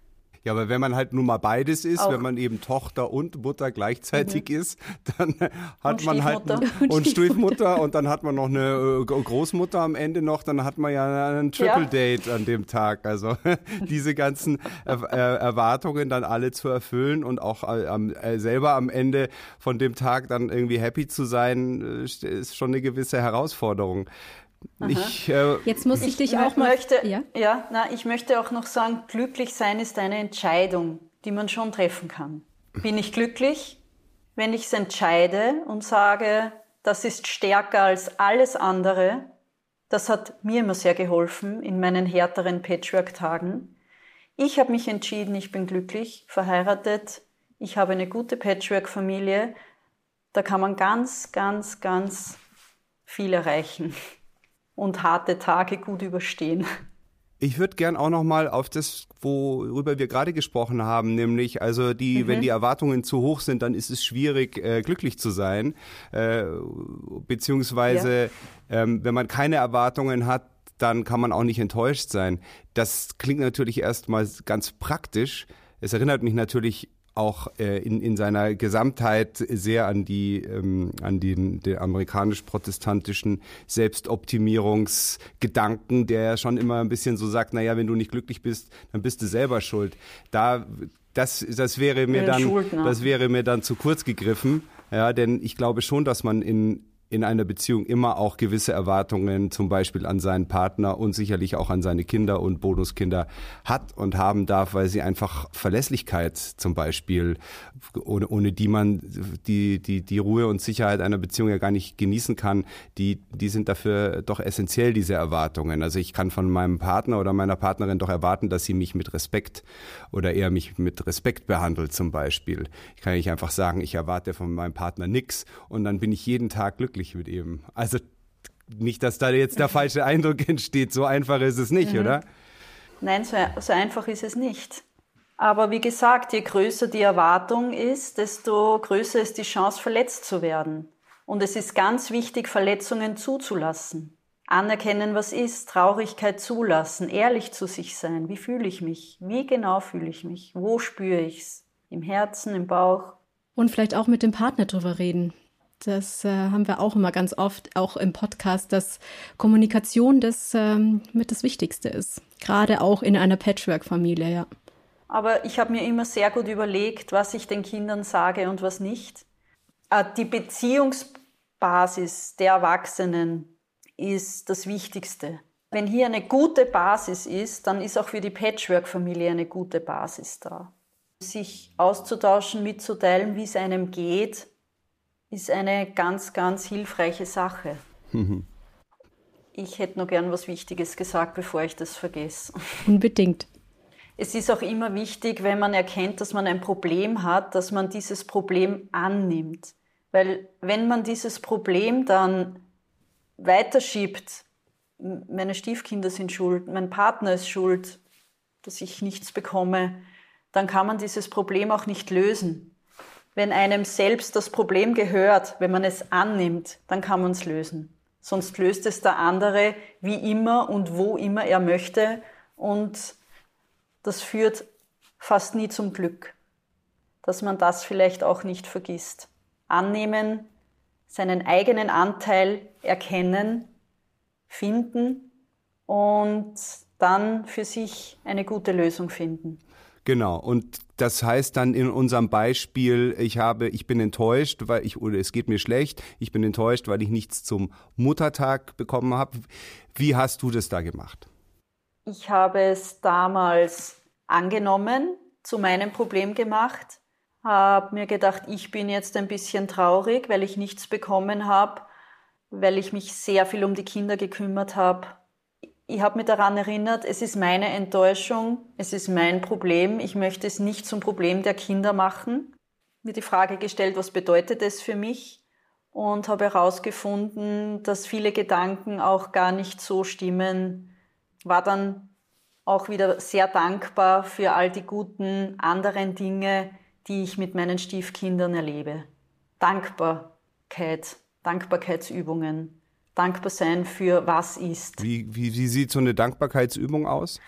Ja, 0.44 0.52
aber 0.52 0.68
wenn 0.68 0.80
man 0.80 0.96
halt 0.96 1.12
nun 1.12 1.26
mal 1.26 1.38
beides 1.38 1.84
ist, 1.84 2.00
auch. 2.00 2.12
wenn 2.12 2.20
man 2.20 2.36
eben 2.36 2.60
Tochter 2.60 3.12
und 3.12 3.42
Mutter 3.42 3.70
gleichzeitig 3.70 4.48
mhm. 4.48 4.56
ist, 4.56 4.78
dann 5.18 5.34
hat 5.80 6.00
und 6.00 6.04
man 6.04 6.24
halt 6.24 6.42
und 6.88 7.06
Stiefmutter 7.08 7.80
und 7.80 7.94
dann 7.94 8.08
hat 8.08 8.24
man 8.24 8.34
noch 8.34 8.46
eine 8.46 9.02
äh, 9.02 9.04
Großmutter 9.04 9.80
am 9.80 9.94
Ende 9.94 10.20
noch, 10.20 10.42
dann 10.42 10.64
hat 10.64 10.78
man 10.78 10.92
ja 10.92 11.38
ein 11.38 11.52
Triple 11.52 11.86
Date 11.86 12.26
ja. 12.26 12.34
an 12.34 12.44
dem 12.44 12.66
Tag. 12.66 13.06
Also 13.06 13.36
diese 13.88 14.14
ganzen 14.14 14.58
er 14.84 15.02
Erwartungen 15.02 16.08
dann 16.08 16.24
alle 16.24 16.50
zu 16.50 16.68
erfüllen 16.68 17.22
und 17.22 17.40
auch 17.40 17.62
äh, 17.62 18.38
selber 18.38 18.72
am 18.72 18.88
Ende 18.88 19.28
von 19.58 19.78
dem 19.78 19.94
Tag 19.94 20.28
dann 20.28 20.48
irgendwie 20.48 20.78
happy 20.78 21.06
zu 21.06 21.24
sein, 21.24 22.04
äh, 22.04 22.04
ist 22.04 22.56
schon 22.56 22.70
eine 22.70 22.80
gewisse 22.80 23.20
Herausforderung. 23.20 24.08
Ich, 24.88 25.28
äh, 25.28 25.56
Jetzt 25.64 25.86
muss 25.86 26.02
ich, 26.02 26.08
ich 26.08 26.16
dich 26.16 26.38
auch 26.38 26.56
mal. 26.56 26.68
Möchte, 26.68 27.06
ja, 27.06 27.22
ja 27.36 27.68
na, 27.70 27.90
ich 27.92 28.04
möchte 28.04 28.40
auch 28.40 28.50
noch 28.50 28.66
sagen, 28.66 29.04
glücklich 29.08 29.54
sein 29.54 29.80
ist 29.80 29.98
eine 29.98 30.18
Entscheidung, 30.18 30.98
die 31.24 31.30
man 31.30 31.48
schon 31.48 31.72
treffen 31.72 32.08
kann. 32.08 32.42
Bin 32.72 32.98
ich 32.98 33.12
glücklich, 33.12 33.80
wenn 34.34 34.52
ich 34.52 34.64
es 34.64 34.72
entscheide 34.72 35.62
und 35.66 35.84
sage, 35.84 36.52
das 36.82 37.04
ist 37.04 37.28
stärker 37.28 37.82
als 37.82 38.18
alles 38.18 38.56
andere? 38.56 39.24
Das 39.88 40.08
hat 40.08 40.42
mir 40.42 40.60
immer 40.60 40.74
sehr 40.74 40.94
geholfen 40.94 41.62
in 41.62 41.78
meinen 41.78 42.06
härteren 42.06 42.62
Patchwork-Tagen. 42.62 43.76
Ich 44.36 44.58
habe 44.58 44.72
mich 44.72 44.88
entschieden, 44.88 45.34
ich 45.34 45.52
bin 45.52 45.66
glücklich, 45.66 46.24
verheiratet, 46.28 47.22
ich 47.58 47.76
habe 47.76 47.92
eine 47.92 48.08
gute 48.08 48.36
Patchwork-Familie. 48.36 49.54
Da 50.32 50.42
kann 50.42 50.60
man 50.60 50.76
ganz, 50.76 51.30
ganz, 51.30 51.80
ganz 51.80 52.38
viel 53.04 53.34
erreichen 53.34 53.94
und 54.82 55.02
harte 55.02 55.38
Tage 55.38 55.78
gut 55.78 56.02
überstehen. 56.02 56.66
Ich 57.38 57.58
würde 57.58 57.74
gern 57.74 57.96
auch 57.96 58.10
noch 58.10 58.22
mal 58.22 58.48
auf 58.48 58.68
das, 58.68 59.08
worüber 59.20 59.98
wir 59.98 60.06
gerade 60.06 60.32
gesprochen 60.32 60.82
haben, 60.82 61.14
nämlich 61.14 61.60
also 61.60 61.92
die, 61.92 62.22
mhm. 62.22 62.28
wenn 62.28 62.40
die 62.40 62.48
Erwartungen 62.48 63.02
zu 63.02 63.20
hoch 63.20 63.40
sind, 63.40 63.62
dann 63.62 63.74
ist 63.74 63.90
es 63.90 64.04
schwierig, 64.04 64.58
äh, 64.58 64.82
glücklich 64.82 65.18
zu 65.18 65.30
sein, 65.30 65.74
äh, 66.12 66.44
beziehungsweise 67.26 68.30
ja. 68.68 68.82
ähm, 68.82 69.04
wenn 69.04 69.14
man 69.14 69.26
keine 69.26 69.56
Erwartungen 69.56 70.26
hat, 70.26 70.50
dann 70.78 71.04
kann 71.04 71.20
man 71.20 71.32
auch 71.32 71.44
nicht 71.44 71.58
enttäuscht 71.58 72.10
sein. 72.10 72.40
Das 72.74 73.18
klingt 73.18 73.40
natürlich 73.40 73.80
erstmal 73.80 74.28
ganz 74.44 74.72
praktisch. 74.72 75.46
Es 75.80 75.92
erinnert 75.92 76.22
mich 76.22 76.34
natürlich 76.34 76.90
auch 77.14 77.48
äh, 77.58 77.78
in, 77.78 78.00
in 78.00 78.16
seiner 78.16 78.54
Gesamtheit 78.54 79.36
sehr 79.36 79.86
an 79.86 80.04
die 80.04 80.42
ähm, 80.42 80.90
an 81.02 81.20
den, 81.20 81.60
den 81.60 81.78
amerikanisch-protestantischen 81.78 83.42
Selbstoptimierungsgedanken, 83.66 86.06
der 86.06 86.22
ja 86.22 86.36
schon 86.36 86.56
immer 86.56 86.80
ein 86.80 86.88
bisschen 86.88 87.16
so 87.16 87.28
sagt, 87.28 87.54
naja, 87.54 87.76
wenn 87.76 87.86
du 87.86 87.94
nicht 87.94 88.10
glücklich 88.10 88.42
bist, 88.42 88.72
dann 88.92 89.02
bist 89.02 89.22
du 89.22 89.26
selber 89.26 89.60
schuld. 89.60 89.96
Da 90.30 90.66
das 91.14 91.46
das 91.48 91.78
wäre 91.78 92.06
mir 92.06 92.24
dann 92.24 92.42
Schuld, 92.42 92.72
ne? 92.72 92.84
das 92.84 93.04
wäre 93.04 93.28
mir 93.28 93.42
dann 93.42 93.60
zu 93.62 93.74
kurz 93.74 94.04
gegriffen, 94.04 94.62
ja, 94.90 95.12
denn 95.12 95.42
ich 95.42 95.56
glaube 95.56 95.82
schon, 95.82 96.06
dass 96.06 96.24
man 96.24 96.40
in 96.40 96.86
in 97.12 97.24
einer 97.24 97.44
Beziehung 97.44 97.84
immer 97.84 98.16
auch 98.16 98.38
gewisse 98.38 98.72
Erwartungen 98.72 99.50
zum 99.50 99.68
Beispiel 99.68 100.06
an 100.06 100.18
seinen 100.18 100.48
Partner 100.48 100.98
und 100.98 101.12
sicherlich 101.12 101.56
auch 101.56 101.68
an 101.68 101.82
seine 101.82 102.04
Kinder 102.04 102.40
und 102.40 102.60
Bonuskinder 102.62 103.26
hat 103.66 103.94
und 103.98 104.16
haben 104.16 104.46
darf, 104.46 104.72
weil 104.72 104.88
sie 104.88 105.02
einfach 105.02 105.50
Verlässlichkeit 105.52 106.38
zum 106.38 106.74
Beispiel, 106.74 107.36
ohne, 108.02 108.28
ohne 108.28 108.52
die 108.52 108.66
man 108.66 109.02
die, 109.46 109.78
die, 109.78 110.00
die 110.00 110.16
Ruhe 110.16 110.46
und 110.46 110.62
Sicherheit 110.62 111.02
einer 111.02 111.18
Beziehung 111.18 111.50
ja 111.50 111.58
gar 111.58 111.70
nicht 111.70 111.98
genießen 111.98 112.34
kann, 112.34 112.64
die, 112.96 113.20
die 113.30 113.50
sind 113.50 113.68
dafür 113.68 114.22
doch 114.22 114.40
essentiell, 114.40 114.94
diese 114.94 115.12
Erwartungen. 115.12 115.82
Also 115.82 115.98
ich 115.98 116.14
kann 116.14 116.30
von 116.30 116.48
meinem 116.48 116.78
Partner 116.78 117.20
oder 117.20 117.34
meiner 117.34 117.56
Partnerin 117.56 117.98
doch 117.98 118.08
erwarten, 118.08 118.48
dass 118.48 118.64
sie 118.64 118.72
mich 118.72 118.94
mit 118.94 119.12
Respekt 119.12 119.64
oder 120.12 120.32
eher 120.32 120.50
mich 120.50 120.78
mit 120.78 121.06
Respekt 121.06 121.46
behandelt 121.46 121.92
zum 121.92 122.10
Beispiel. 122.10 122.70
Ich 122.96 123.02
kann 123.02 123.12
nicht 123.12 123.30
einfach 123.30 123.50
sagen, 123.50 123.82
ich 123.82 123.96
erwarte 123.96 124.32
von 124.32 124.50
meinem 124.54 124.72
Partner 124.72 125.06
nichts 125.06 125.44
und 125.68 125.84
dann 125.84 125.98
bin 125.98 126.10
ich 126.10 126.24
jeden 126.24 126.48
Tag 126.48 126.78
glücklich 126.78 127.01
glücklich 127.02 127.14
mit 127.14 127.28
ihm. 127.28 127.60
Also 127.74 127.98
nicht, 128.78 129.02
dass 129.02 129.18
da 129.18 129.30
jetzt 129.30 129.58
der 129.58 129.68
falsche 129.68 130.04
Eindruck 130.12 130.48
entsteht. 130.48 130.92
So 130.92 131.04
einfach 131.04 131.40
ist 131.40 131.58
es 131.58 131.70
nicht, 131.70 131.92
mhm. 131.92 132.00
oder? 132.00 132.20
Nein, 133.00 133.24
so, 133.24 133.36
so 133.60 133.72
einfach 133.72 134.06
ist 134.08 134.22
es 134.22 134.36
nicht. 134.36 134.84
Aber 135.36 135.70
wie 135.70 135.80
gesagt, 135.80 136.32
je 136.32 136.42
größer 136.42 136.86
die 136.86 137.00
Erwartung 137.00 137.72
ist, 137.72 138.18
desto 138.18 138.78
größer 138.78 139.20
ist 139.20 139.38
die 139.38 139.42
Chance, 139.42 139.82
verletzt 139.82 140.24
zu 140.24 140.40
werden. 140.40 140.88
Und 141.26 141.42
es 141.42 141.56
ist 141.56 141.74
ganz 141.74 142.10
wichtig, 142.10 142.48
Verletzungen 142.48 143.16
zuzulassen. 143.16 144.16
Anerkennen, 144.46 145.14
was 145.14 145.32
ist, 145.32 145.68
Traurigkeit 145.68 146.38
zulassen, 146.40 147.08
ehrlich 147.08 147.52
zu 147.52 147.66
sich 147.66 147.96
sein. 147.96 148.28
Wie 148.28 148.36
fühle 148.36 148.68
ich 148.68 148.82
mich? 148.82 149.16
Wie 149.20 149.46
genau 149.46 149.80
fühle 149.80 150.08
ich 150.08 150.24
mich? 150.24 150.52
Wo 150.54 150.78
spüre 150.78 151.20
ich 151.20 151.38
es? 151.38 151.64
Im 151.90 152.02
Herzen, 152.02 152.54
im 152.54 152.66
Bauch? 152.66 153.14
Und 153.54 153.70
vielleicht 153.70 153.94
auch 153.94 154.06
mit 154.06 154.22
dem 154.22 154.32
Partner 154.32 154.66
drüber 154.66 154.98
reden. 154.98 155.32
Das 155.84 156.24
äh, 156.24 156.28
haben 156.28 156.68
wir 156.68 156.80
auch 156.80 156.94
immer 156.94 157.10
ganz 157.10 157.36
oft, 157.36 157.76
auch 157.76 157.96
im 157.96 158.12
Podcast, 158.12 158.72
dass 158.72 159.00
Kommunikation 159.36 160.20
das 160.20 160.54
ähm, 160.54 161.02
mit 161.12 161.32
das 161.32 161.42
Wichtigste 161.42 161.88
ist. 161.88 162.22
Gerade 162.40 162.80
auch 162.80 163.02
in 163.02 163.16
einer 163.16 163.36
Patchwork-Familie, 163.36 164.32
ja. 164.32 164.46
Aber 165.08 165.44
ich 165.44 165.58
habe 165.58 165.72
mir 165.72 165.84
immer 165.84 166.04
sehr 166.04 166.30
gut 166.30 166.46
überlegt, 166.46 167.10
was 167.10 167.34
ich 167.34 167.48
den 167.48 167.62
Kindern 167.62 168.04
sage 168.04 168.48
und 168.48 168.62
was 168.62 168.78
nicht. 168.78 169.26
Äh, 169.90 170.04
die 170.16 170.24
Beziehungsbasis 170.24 172.36
der 172.36 172.52
Erwachsenen 172.52 173.58
ist 173.96 174.50
das 174.50 174.68
Wichtigste. 174.68 175.40
Wenn 175.70 175.88
hier 175.88 176.06
eine 176.06 176.22
gute 176.22 176.64
Basis 176.64 177.26
ist, 177.26 177.66
dann 177.66 177.82
ist 177.82 177.98
auch 177.98 178.08
für 178.08 178.20
die 178.20 178.30
Patchwork-Familie 178.30 179.30
eine 179.30 179.46
gute 179.46 179.80
Basis 179.80 180.38
da. 180.38 180.72
Sich 181.20 181.74
auszutauschen, 181.76 182.62
mitzuteilen, 182.62 183.34
wie 183.36 183.44
es 183.44 183.56
einem 183.56 183.90
geht, 183.90 184.51
ist 185.32 185.50
eine 185.50 185.90
ganz, 185.90 186.32
ganz 186.32 186.66
hilfreiche 186.66 187.26
Sache. 187.26 187.76
Mhm. 188.12 188.46
Ich 189.54 189.78
hätte 189.78 189.98
noch 189.98 190.06
gern 190.06 190.30
was 190.30 190.46
Wichtiges 190.46 190.96
gesagt, 190.96 191.34
bevor 191.34 191.62
ich 191.62 191.74
das 191.74 191.96
vergesse. 191.96 192.52
Unbedingt. 192.86 193.46
Es 194.16 194.34
ist 194.34 194.50
auch 194.50 194.62
immer 194.62 194.94
wichtig, 194.94 195.42
wenn 195.42 195.58
man 195.58 195.74
erkennt, 195.74 196.20
dass 196.20 196.34
man 196.34 196.46
ein 196.46 196.60
Problem 196.60 197.22
hat, 197.22 197.54
dass 197.54 197.72
man 197.72 197.88
dieses 197.88 198.26
Problem 198.26 198.88
annimmt. 198.92 199.74
Weil 200.10 200.48
wenn 200.60 200.86
man 200.86 201.02
dieses 201.02 201.40
Problem 201.40 202.04
dann 202.04 202.60
weiterschiebt, 203.38 204.44
meine 204.98 205.54
Stiefkinder 205.54 206.10
sind 206.10 206.30
schuld, 206.30 206.68
mein 206.68 206.90
Partner 206.90 207.32
ist 207.32 207.48
schuld, 207.48 207.98
dass 208.60 208.80
ich 208.80 209.02
nichts 209.02 209.32
bekomme, 209.32 210.02
dann 210.52 210.66
kann 210.66 210.86
man 210.86 210.98
dieses 210.98 211.28
Problem 211.30 211.70
auch 211.70 211.86
nicht 211.86 212.10
lösen. 212.10 212.71
Wenn 213.34 213.52
einem 213.52 213.84
selbst 213.84 214.36
das 214.36 214.50
Problem 214.50 214.94
gehört, 214.94 215.56
wenn 215.58 215.70
man 215.70 215.84
es 215.84 216.12
annimmt, 216.12 216.78
dann 216.86 217.00
kann 217.00 217.22
man 217.22 217.32
es 217.32 217.44
lösen. 217.44 217.96
Sonst 218.20 218.58
löst 218.58 218.86
es 218.86 219.00
der 219.00 219.18
andere 219.18 219.74
wie 220.00 220.30
immer 220.30 220.68
und 220.68 220.96
wo 220.96 221.16
immer 221.16 221.44
er 221.44 221.60
möchte 221.60 222.22
und 222.56 223.16
das 224.02 224.22
führt 224.22 224.64
fast 225.18 225.54
nie 225.54 225.68
zum 225.68 225.92
Glück. 225.92 226.34
Dass 227.22 227.42
man 227.42 227.58
das 227.58 227.84
vielleicht 227.84 228.22
auch 228.22 228.44
nicht 228.44 228.66
vergisst. 228.66 229.28
Annehmen, 229.66 230.48
seinen 231.06 231.46
eigenen 231.46 231.88
Anteil 231.88 232.68
erkennen, 232.82 233.68
finden 234.48 235.32
und 235.86 236.54
dann 236.98 237.46
für 237.46 237.64
sich 237.64 238.18
eine 238.24 238.44
gute 238.44 238.72
Lösung 238.72 239.10
finden. 239.10 239.58
Genau. 240.04 240.36
Und 240.38 240.78
das 241.02 241.24
heißt 241.24 241.56
dann 241.56 241.74
in 241.74 241.90
unserem 241.90 242.28
Beispiel, 242.28 243.16
ich 243.18 243.36
habe, 243.36 243.68
ich 243.68 243.88
bin 243.88 243.98
enttäuscht, 243.98 244.60
weil 244.66 244.86
ich, 244.86 245.02
oder 245.02 245.18
es 245.18 245.32
geht 245.32 245.48
mir 245.48 245.58
schlecht, 245.58 246.00
ich 246.20 246.30
bin 246.30 246.44
enttäuscht, 246.44 246.86
weil 246.86 247.02
ich 247.02 247.08
nichts 247.08 247.42
zum 247.42 247.72
Muttertag 247.96 248.76
bekommen 248.76 249.12
habe. 249.12 249.38
Wie 249.96 250.14
hast 250.14 250.42
du 250.42 250.52
das 250.52 250.68
da 250.68 250.80
gemacht? 250.80 251.26
Ich 252.04 252.30
habe 252.30 252.60
es 252.60 253.00
damals 253.00 254.00
angenommen, 254.28 255.16
zu 255.42 255.58
meinem 255.58 255.90
Problem 255.90 256.34
gemacht, 256.34 257.00
habe 257.42 257.96
mir 257.96 258.06
gedacht, 258.06 258.44
ich 258.46 258.70
bin 258.70 258.88
jetzt 258.88 259.16
ein 259.16 259.26
bisschen 259.26 259.66
traurig, 259.66 260.28
weil 260.28 260.44
ich 260.44 260.56
nichts 260.56 260.86
bekommen 260.86 261.48
habe, 261.48 261.82
weil 262.50 262.78
ich 262.78 262.92
mich 262.92 263.12
sehr 263.12 263.44
viel 263.44 263.64
um 263.64 263.74
die 263.74 263.84
Kinder 263.84 264.16
gekümmert 264.16 264.76
habe 264.76 265.08
ich 265.92 266.00
habe 266.00 266.16
mich 266.16 266.26
daran 266.26 266.56
erinnert, 266.56 267.04
es 267.04 267.20
ist 267.22 267.36
meine 267.36 267.68
Enttäuschung, 267.68 268.58
es 268.78 268.92
ist 268.92 269.08
mein 269.08 269.40
Problem, 269.40 270.00
ich 270.00 270.14
möchte 270.14 270.46
es 270.46 270.58
nicht 270.58 270.86
zum 270.86 271.00
Problem 271.00 271.42
der 271.42 271.54
Kinder 271.54 271.92
machen. 271.92 272.56
Mir 273.02 273.12
die 273.12 273.22
Frage 273.22 273.58
gestellt, 273.58 273.96
was 273.96 274.10
bedeutet 274.10 274.62
es 274.62 274.80
für 274.80 274.96
mich? 274.96 275.44
Und 275.90 276.28
habe 276.28 276.44
herausgefunden, 276.44 277.82
dass 277.82 278.06
viele 278.06 278.32
Gedanken 278.32 279.00
auch 279.00 279.32
gar 279.32 279.52
nicht 279.52 279.80
so 279.82 280.04
stimmen. 280.04 280.96
War 281.44 281.62
dann 281.62 282.08
auch 282.64 282.88
wieder 282.88 283.20
sehr 283.20 283.46
dankbar 283.46 284.24
für 284.24 284.52
all 284.52 284.70
die 284.70 284.82
guten 284.82 285.56
anderen 285.58 286.14
Dinge, 286.14 286.70
die 287.08 287.22
ich 287.22 287.36
mit 287.36 287.54
meinen 287.54 287.78
Stiefkindern 287.78 288.54
erlebe. 288.54 289.04
Dankbarkeit, 289.58 291.16
Dankbarkeitsübungen 291.42 292.81
dankbar 293.14 293.50
sein 293.50 293.84
für 293.84 294.26
was 294.26 294.56
ist. 294.56 295.02
Wie, 295.02 295.26
wie, 295.34 295.54
wie 295.54 295.68
sieht 295.68 295.90
so 295.90 295.98
eine 295.98 296.14
Dankbarkeitsübung 296.14 297.06
aus? 297.06 297.40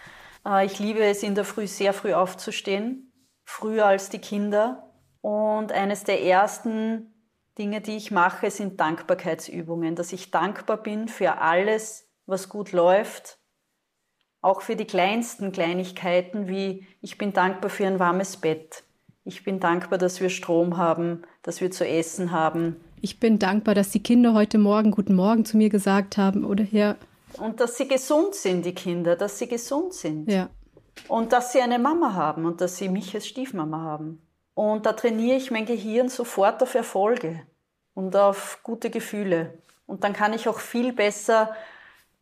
Äh, 0.46 0.66
ich 0.66 0.78
liebe 0.78 1.00
es, 1.00 1.22
in 1.22 1.34
der 1.34 1.44
Früh 1.44 1.66
sehr 1.66 1.92
früh 1.92 2.12
aufzustehen, 2.12 3.12
früher 3.44 3.86
als 3.86 4.08
die 4.08 4.18
Kinder. 4.18 4.90
Und 5.20 5.72
eines 5.72 6.04
der 6.04 6.22
ersten 6.22 7.14
Dinge, 7.58 7.80
die 7.80 7.96
ich 7.96 8.10
mache, 8.10 8.50
sind 8.50 8.78
Dankbarkeitsübungen, 8.80 9.96
dass 9.96 10.12
ich 10.12 10.30
dankbar 10.30 10.82
bin 10.82 11.08
für 11.08 11.38
alles, 11.38 12.10
was 12.26 12.48
gut 12.48 12.72
läuft, 12.72 13.38
auch 14.40 14.60
für 14.60 14.76
die 14.76 14.86
kleinsten 14.86 15.52
Kleinigkeiten, 15.52 16.48
wie 16.48 16.86
ich 17.00 17.16
bin 17.16 17.32
dankbar 17.32 17.70
für 17.70 17.86
ein 17.86 17.98
warmes 17.98 18.36
Bett, 18.36 18.84
ich 19.24 19.42
bin 19.42 19.58
dankbar, 19.58 19.98
dass 19.98 20.20
wir 20.20 20.28
Strom 20.28 20.76
haben, 20.76 21.22
dass 21.42 21.62
wir 21.62 21.70
zu 21.70 21.86
essen 21.88 22.30
haben. 22.30 22.76
Ich 23.04 23.20
bin 23.20 23.38
dankbar, 23.38 23.74
dass 23.74 23.90
die 23.90 24.02
Kinder 24.02 24.32
heute 24.32 24.56
Morgen 24.56 24.90
guten 24.90 25.14
Morgen 25.14 25.44
zu 25.44 25.58
mir 25.58 25.68
gesagt 25.68 26.16
haben 26.16 26.42
oder 26.42 26.64
ja. 26.64 26.96
Und 27.36 27.60
dass 27.60 27.76
sie 27.76 27.86
gesund 27.86 28.34
sind, 28.34 28.64
die 28.64 28.74
Kinder, 28.74 29.14
dass 29.14 29.38
sie 29.38 29.46
gesund 29.46 29.92
sind. 29.92 30.26
Ja. 30.26 30.48
Und 31.08 31.34
dass 31.34 31.52
sie 31.52 31.60
eine 31.60 31.78
Mama 31.78 32.14
haben 32.14 32.46
und 32.46 32.62
dass 32.62 32.78
sie 32.78 32.88
mich 32.88 33.14
als 33.14 33.26
Stiefmama 33.26 33.78
haben. 33.78 34.22
Und 34.54 34.86
da 34.86 34.94
trainiere 34.94 35.36
ich 35.36 35.50
mein 35.50 35.66
Gehirn 35.66 36.08
sofort 36.08 36.62
auf 36.62 36.74
Erfolge 36.74 37.42
und 37.92 38.16
auf 38.16 38.60
gute 38.62 38.88
Gefühle. 38.88 39.58
Und 39.86 40.02
dann 40.02 40.14
kann 40.14 40.32
ich 40.32 40.48
auch 40.48 40.58
viel 40.58 40.94
besser 40.94 41.54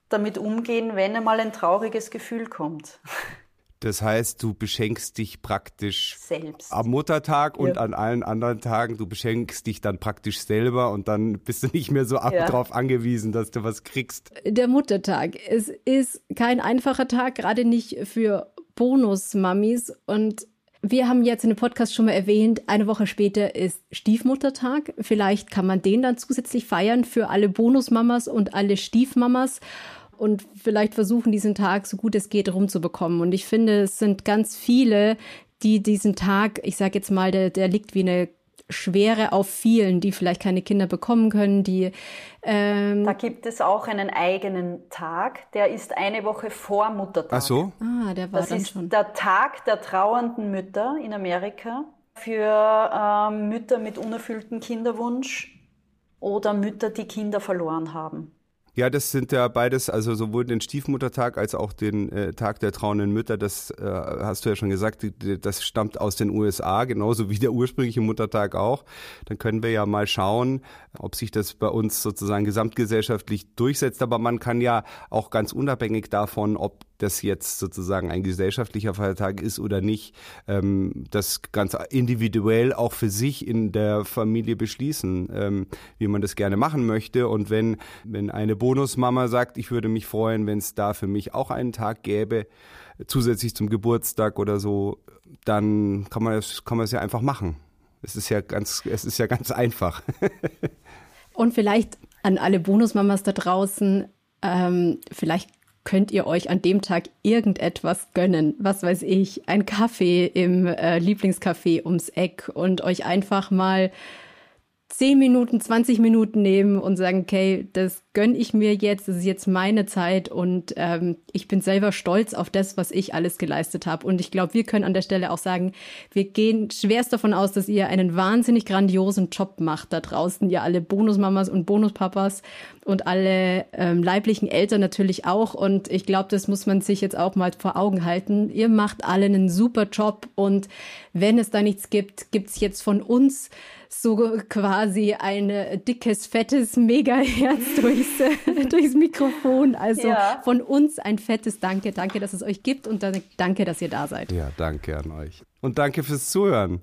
damit 0.08 0.36
umgehen, 0.36 0.96
wenn 0.96 1.14
einmal 1.14 1.38
ein 1.38 1.52
trauriges 1.52 2.10
Gefühl 2.10 2.48
kommt. 2.48 2.98
Das 3.82 4.00
heißt, 4.00 4.40
du 4.40 4.54
beschenkst 4.54 5.18
dich 5.18 5.42
praktisch 5.42 6.16
selbst 6.16 6.72
am 6.72 6.88
Muttertag 6.88 7.58
und 7.58 7.74
ja. 7.74 7.82
an 7.82 7.94
allen 7.94 8.22
anderen 8.22 8.60
Tagen. 8.60 8.96
Du 8.96 9.06
beschenkst 9.06 9.66
dich 9.66 9.80
dann 9.80 9.98
praktisch 9.98 10.38
selber 10.40 10.92
und 10.92 11.08
dann 11.08 11.40
bist 11.40 11.64
du 11.64 11.66
nicht 11.72 11.90
mehr 11.90 12.04
so 12.04 12.14
ja. 12.14 12.30
darauf 12.30 12.72
angewiesen, 12.72 13.32
dass 13.32 13.50
du 13.50 13.64
was 13.64 13.82
kriegst. 13.82 14.30
Der 14.46 14.68
Muttertag. 14.68 15.36
Es 15.48 15.68
ist 15.84 16.22
kein 16.36 16.60
einfacher 16.60 17.08
Tag, 17.08 17.34
gerade 17.34 17.64
nicht 17.64 18.06
für 18.06 18.52
Bonus-Mamis. 18.76 19.92
Und 20.06 20.46
wir 20.80 21.08
haben 21.08 21.24
jetzt 21.24 21.42
in 21.42 21.50
dem 21.50 21.56
Podcast 21.56 21.92
schon 21.92 22.06
mal 22.06 22.12
erwähnt, 22.12 22.62
eine 22.68 22.86
Woche 22.86 23.08
später 23.08 23.56
ist 23.56 23.80
Stiefmuttertag. 23.90 24.94
Vielleicht 25.00 25.50
kann 25.50 25.66
man 25.66 25.82
den 25.82 26.02
dann 26.02 26.18
zusätzlich 26.18 26.66
feiern 26.66 27.04
für 27.04 27.30
alle 27.30 27.48
Bonusmamas 27.48 28.28
und 28.28 28.54
alle 28.54 28.76
Stiefmamas 28.76 29.58
und 30.22 30.46
vielleicht 30.54 30.94
versuchen, 30.94 31.32
diesen 31.32 31.56
Tag 31.56 31.85
so 31.88 31.96
gut 31.96 32.14
es 32.14 32.28
geht 32.28 32.54
rumzubekommen. 32.54 33.20
Und 33.20 33.32
ich 33.32 33.44
finde, 33.44 33.82
es 33.82 33.98
sind 33.98 34.24
ganz 34.24 34.56
viele, 34.56 35.16
die 35.64 35.82
diesen 35.82 36.14
Tag, 36.14 36.61
ich 36.62 36.76
sage 36.76 36.92
jetzt 36.94 37.11
mal, 37.11 37.32
der, 37.32 37.50
der 37.50 37.66
liegt 37.66 37.96
wie 37.96 38.02
eine 38.02 38.28
Schwere 38.70 39.32
auf 39.32 39.48
vielen, 39.48 40.00
die 40.00 40.12
vielleicht 40.12 40.40
keine 40.40 40.62
Kinder 40.62 40.87
bekommen 40.87 41.28
können, 41.28 41.64
die 41.64 41.90
ähm 42.44 43.02
Da 43.02 43.14
gibt 43.14 43.46
es 43.46 43.61
auch 43.61 43.88
einen 43.88 44.11
eigenen 44.11 44.88
Tag, 44.90 45.50
der 45.54 45.70
ist 45.70 45.96
eine 45.96 46.22
Woche 46.22 46.50
vor 46.50 46.90
Muttertag. 46.90 47.32
Ach 47.32 47.42
so? 47.42 47.72
Ah, 47.80 48.14
der 48.14 48.30
war 48.30 48.38
das 48.38 48.50
dann 48.50 48.58
ist 48.58 48.70
schon. 48.70 48.88
Der 48.90 49.14
Tag 49.14 49.64
der 49.64 49.80
trauernden 49.80 50.52
Mütter 50.52 50.98
in 51.02 51.12
Amerika 51.12 51.85
für 52.14 52.90
ähm, 52.94 53.48
Mütter 53.48 53.80
mit 53.80 53.98
unerfülltem 53.98 54.61
Kinderwunsch 54.61 55.61
oder 56.20 56.54
Mütter, 56.54 56.90
die 56.90 57.08
Kinder 57.08 57.40
verloren 57.40 57.92
haben. 57.92 58.30
Ja, 58.74 58.88
das 58.88 59.11
sind 59.11 59.32
ja 59.32 59.48
beides, 59.48 59.90
also 59.90 60.14
sowohl 60.14 60.46
den 60.46 60.62
Stiefmuttertag 60.62 61.37
als 61.37 61.54
auch 61.54 61.74
den 61.74 62.11
äh, 62.11 62.32
Tag 62.32 62.58
der 62.61 62.72
trauenden 62.72 63.12
Mütter, 63.12 63.37
das 63.37 63.70
äh, 63.70 63.85
hast 63.85 64.46
du 64.46 64.48
ja 64.48 64.56
schon 64.56 64.70
gesagt, 64.70 65.06
das 65.42 65.62
stammt 65.62 66.00
aus 66.00 66.16
den 66.16 66.30
USA, 66.30 66.85
genauso 66.85 67.28
wie 67.28 67.38
der 67.38 67.52
ursprüngliche 67.52 68.00
Muttertag 68.00 68.54
auch. 68.54 68.87
Dann 69.26 69.37
können 69.37 69.62
wir 69.62 69.70
ja 69.72 69.85
mal 69.85 70.06
schauen, 70.06 70.62
ob 70.98 71.16
sich 71.16 71.30
das 71.30 71.52
bei 71.52 71.68
uns 71.68 72.02
sozusagen 72.02 72.46
gesamtgesellschaftlich 72.46 73.54
durchsetzt. 73.56 74.00
Aber 74.00 74.18
man 74.18 74.38
kann 74.38 74.62
ja 74.62 74.85
auch 75.11 75.28
ganz 75.28 75.52
unabhängig 75.52 76.08
davon, 76.08 76.56
ob 76.56 76.80
das 77.02 77.22
jetzt 77.22 77.58
sozusagen 77.58 78.10
ein 78.10 78.22
gesellschaftlicher 78.22 78.94
Feiertag 78.94 79.40
ist 79.40 79.58
oder 79.58 79.80
nicht, 79.80 80.14
ähm, 80.46 81.04
das 81.10 81.42
ganz 81.52 81.76
individuell 81.90 82.72
auch 82.72 82.92
für 82.92 83.10
sich 83.10 83.46
in 83.46 83.72
der 83.72 84.04
Familie 84.04 84.56
beschließen, 84.56 85.28
ähm, 85.32 85.66
wie 85.98 86.08
man 86.08 86.22
das 86.22 86.36
gerne 86.36 86.56
machen 86.56 86.86
möchte. 86.86 87.28
Und 87.28 87.50
wenn, 87.50 87.78
wenn 88.04 88.30
eine 88.30 88.56
Bonusmama 88.56 89.28
sagt, 89.28 89.58
ich 89.58 89.70
würde 89.70 89.88
mich 89.88 90.06
freuen, 90.06 90.46
wenn 90.46 90.58
es 90.58 90.74
da 90.74 90.94
für 90.94 91.06
mich 91.06 91.34
auch 91.34 91.50
einen 91.50 91.72
Tag 91.72 92.02
gäbe, 92.02 92.46
zusätzlich 93.06 93.54
zum 93.54 93.68
Geburtstag 93.68 94.38
oder 94.38 94.60
so, 94.60 94.98
dann 95.44 96.06
kann 96.10 96.22
man 96.22 96.34
das, 96.34 96.64
kann 96.64 96.78
es 96.80 96.92
ja 96.92 97.00
einfach 97.00 97.20
machen. 97.20 97.56
Es 98.02 98.16
ist 98.16 98.28
ja 98.28 98.40
ganz, 98.40 98.82
es 98.84 99.04
ist 99.04 99.18
ja 99.18 99.26
ganz 99.26 99.50
einfach. 99.50 100.02
Und 101.34 101.54
vielleicht 101.54 101.98
an 102.22 102.38
alle 102.38 102.60
Bonusmamas 102.60 103.22
da 103.22 103.32
draußen, 103.32 104.06
ähm, 104.42 105.00
vielleicht 105.10 105.50
könnt 105.84 106.10
ihr 106.10 106.26
euch 106.26 106.50
an 106.50 106.62
dem 106.62 106.80
Tag 106.80 107.04
irgendetwas 107.22 108.08
gönnen. 108.14 108.54
Was 108.58 108.82
weiß 108.82 109.02
ich, 109.02 109.48
ein 109.48 109.66
Kaffee 109.66 110.26
im 110.26 110.66
äh, 110.66 110.98
Lieblingscafé 110.98 111.84
ums 111.84 112.08
Eck 112.10 112.50
und 112.54 112.82
euch 112.82 113.04
einfach 113.04 113.50
mal 113.50 113.90
10 114.92 115.18
Minuten, 115.18 115.59
20 115.59 116.00
Minuten 116.00 116.42
nehmen 116.42 116.78
und 116.78 116.98
sagen, 116.98 117.20
okay, 117.20 117.66
das 117.72 118.02
gönn 118.12 118.35
ich 118.35 118.52
mir 118.52 118.74
jetzt, 118.74 119.09
das 119.09 119.16
ist 119.16 119.24
jetzt 119.24 119.48
meine 119.48 119.87
Zeit 119.87 120.28
und 120.28 120.74
ähm, 120.76 121.16
ich 121.33 121.48
bin 121.48 121.62
selber 121.62 121.92
stolz 121.92 122.35
auf 122.35 122.50
das, 122.50 122.76
was 122.76 122.90
ich 122.90 123.14
alles 123.14 123.38
geleistet 123.38 123.87
habe. 123.87 124.07
Und 124.07 124.20
ich 124.20 124.31
glaube, 124.31 124.52
wir 124.52 124.64
können 124.64 124.85
an 124.85 124.92
der 124.92 125.00
Stelle 125.00 125.31
auch 125.31 125.38
sagen, 125.38 125.72
wir 126.12 126.24
gehen 126.24 126.70
schwerst 126.70 127.11
davon 127.11 127.33
aus, 127.33 127.52
dass 127.52 127.70
ihr 127.70 127.88
einen 127.88 128.16
wahnsinnig 128.16 128.66
grandiosen 128.66 129.31
Job 129.31 129.61
macht 129.61 129.94
da 129.94 130.00
draußen, 130.00 130.50
ihr 130.50 130.62
alle 130.62 130.83
Bonusmamas 130.83 131.48
und 131.48 131.64
Bonuspapas 131.64 132.42
und 132.85 133.07
alle 133.07 133.64
ähm, 133.72 134.02
leiblichen 134.02 134.48
Eltern 134.48 134.83
natürlich 134.83 135.24
auch. 135.24 135.55
Und 135.55 135.90
ich 135.90 136.05
glaube, 136.05 136.28
das 136.28 136.48
muss 136.48 136.66
man 136.66 136.83
sich 136.83 137.00
jetzt 137.00 137.16
auch 137.16 137.35
mal 137.35 137.52
vor 137.57 137.78
Augen 137.78 138.05
halten. 138.05 138.50
Ihr 138.50 138.68
macht 138.68 139.05
alle 139.05 139.24
einen 139.24 139.48
super 139.48 139.85
Job 139.90 140.28
und 140.35 140.68
wenn 141.14 141.38
es 141.38 141.48
da 141.48 141.62
nichts 141.62 141.88
gibt, 141.88 142.31
gibt's 142.31 142.61
jetzt 142.61 142.83
von 142.83 143.00
uns 143.00 143.48
so 143.92 144.16
quasi 144.48 145.14
ein 145.14 145.83
dickes, 145.85 146.26
fettes 146.26 146.76
Megaherz 146.76 147.76
durchs, 147.81 148.70
durchs 148.70 148.94
Mikrofon. 148.94 149.74
Also 149.74 150.09
ja. 150.09 150.40
von 150.44 150.61
uns 150.61 150.98
ein 150.98 151.18
fettes 151.18 151.61
Danke. 151.61 151.92
Danke, 151.92 152.18
dass 152.20 152.33
es 152.33 152.42
euch 152.42 152.62
gibt 152.62 152.87
und 152.87 153.05
danke, 153.37 153.64
dass 153.64 153.83
ihr 153.83 153.90
da 153.90 154.07
seid. 154.07 154.33
Ja, 154.33 154.50
danke 154.57 154.96
an 154.96 155.11
euch. 155.11 155.42
Und 155.61 155.78
danke 155.78 156.02
fürs 156.02 156.31
Zuhören. 156.31 156.81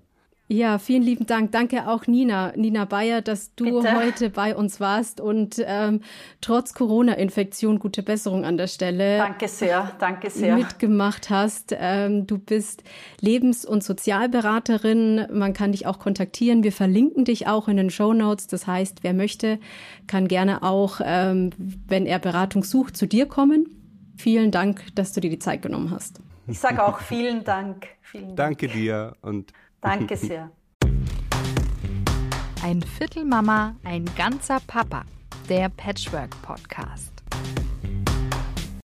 Ja, 0.51 0.79
vielen 0.79 1.03
lieben 1.03 1.27
Dank. 1.27 1.51
Danke 1.51 1.87
auch 1.87 2.07
Nina, 2.07 2.53
Nina 2.55 2.85
Bayer, 2.85 3.21
dass 3.21 3.53
du 3.53 3.81
Bitte. 3.83 3.95
heute 3.95 4.31
bei 4.31 4.55
uns 4.55 4.79
warst 4.79 5.21
und 5.21 5.63
ähm, 5.63 6.01
trotz 6.41 6.73
Corona-Infektion 6.73 7.77
gute 7.77 8.01
Besserung 8.01 8.45
an 8.45 8.57
der 8.57 8.65
Stelle. 8.65 9.19
Danke 9.19 9.47
sehr, 9.47 9.91
danke 9.99 10.31
sehr. 10.31 10.55
Mitgemacht 10.55 11.29
hast. 11.29 11.75
Ähm, 11.79 12.25
du 12.25 12.39
bist 12.39 12.83
Lebens- 13.21 13.63
und 13.63 13.83
Sozialberaterin. 13.83 15.27
Man 15.31 15.53
kann 15.53 15.71
dich 15.71 15.85
auch 15.85 15.99
kontaktieren. 15.99 16.63
Wir 16.63 16.71
verlinken 16.71 17.25
dich 17.25 17.45
auch 17.45 17.67
in 17.67 17.77
den 17.77 17.91
Show 17.91 18.13
Notes. 18.13 18.47
Das 18.47 18.65
heißt, 18.65 19.03
wer 19.03 19.13
möchte, 19.13 19.59
kann 20.07 20.27
gerne 20.27 20.63
auch, 20.63 20.99
ähm, 21.03 21.51
wenn 21.87 22.07
er 22.07 22.17
Beratung 22.17 22.63
sucht, 22.63 22.97
zu 22.97 23.05
dir 23.05 23.27
kommen. 23.27 23.67
Vielen 24.17 24.49
Dank, 24.49 24.81
dass 24.95 25.13
du 25.13 25.21
dir 25.21 25.29
die 25.29 25.37
Zeit 25.37 25.61
genommen 25.61 25.91
hast. 25.91 26.21
Ich 26.47 26.57
sage 26.57 26.83
auch 26.83 27.01
vielen 27.01 27.43
Dank. 27.43 27.87
Vielen 28.01 28.35
Dank. 28.35 28.59
Danke 28.59 28.67
dir 28.67 29.15
und 29.21 29.53
Danke 29.81 30.17
sehr. 30.17 30.51
Ein 32.63 32.81
Viertel 32.81 33.25
Mama, 33.25 33.75
ein 33.83 34.05
ganzer 34.17 34.59
Papa. 34.67 35.03
Der 35.47 35.69
Patchwork 35.69 36.39
Podcast. 36.41 37.18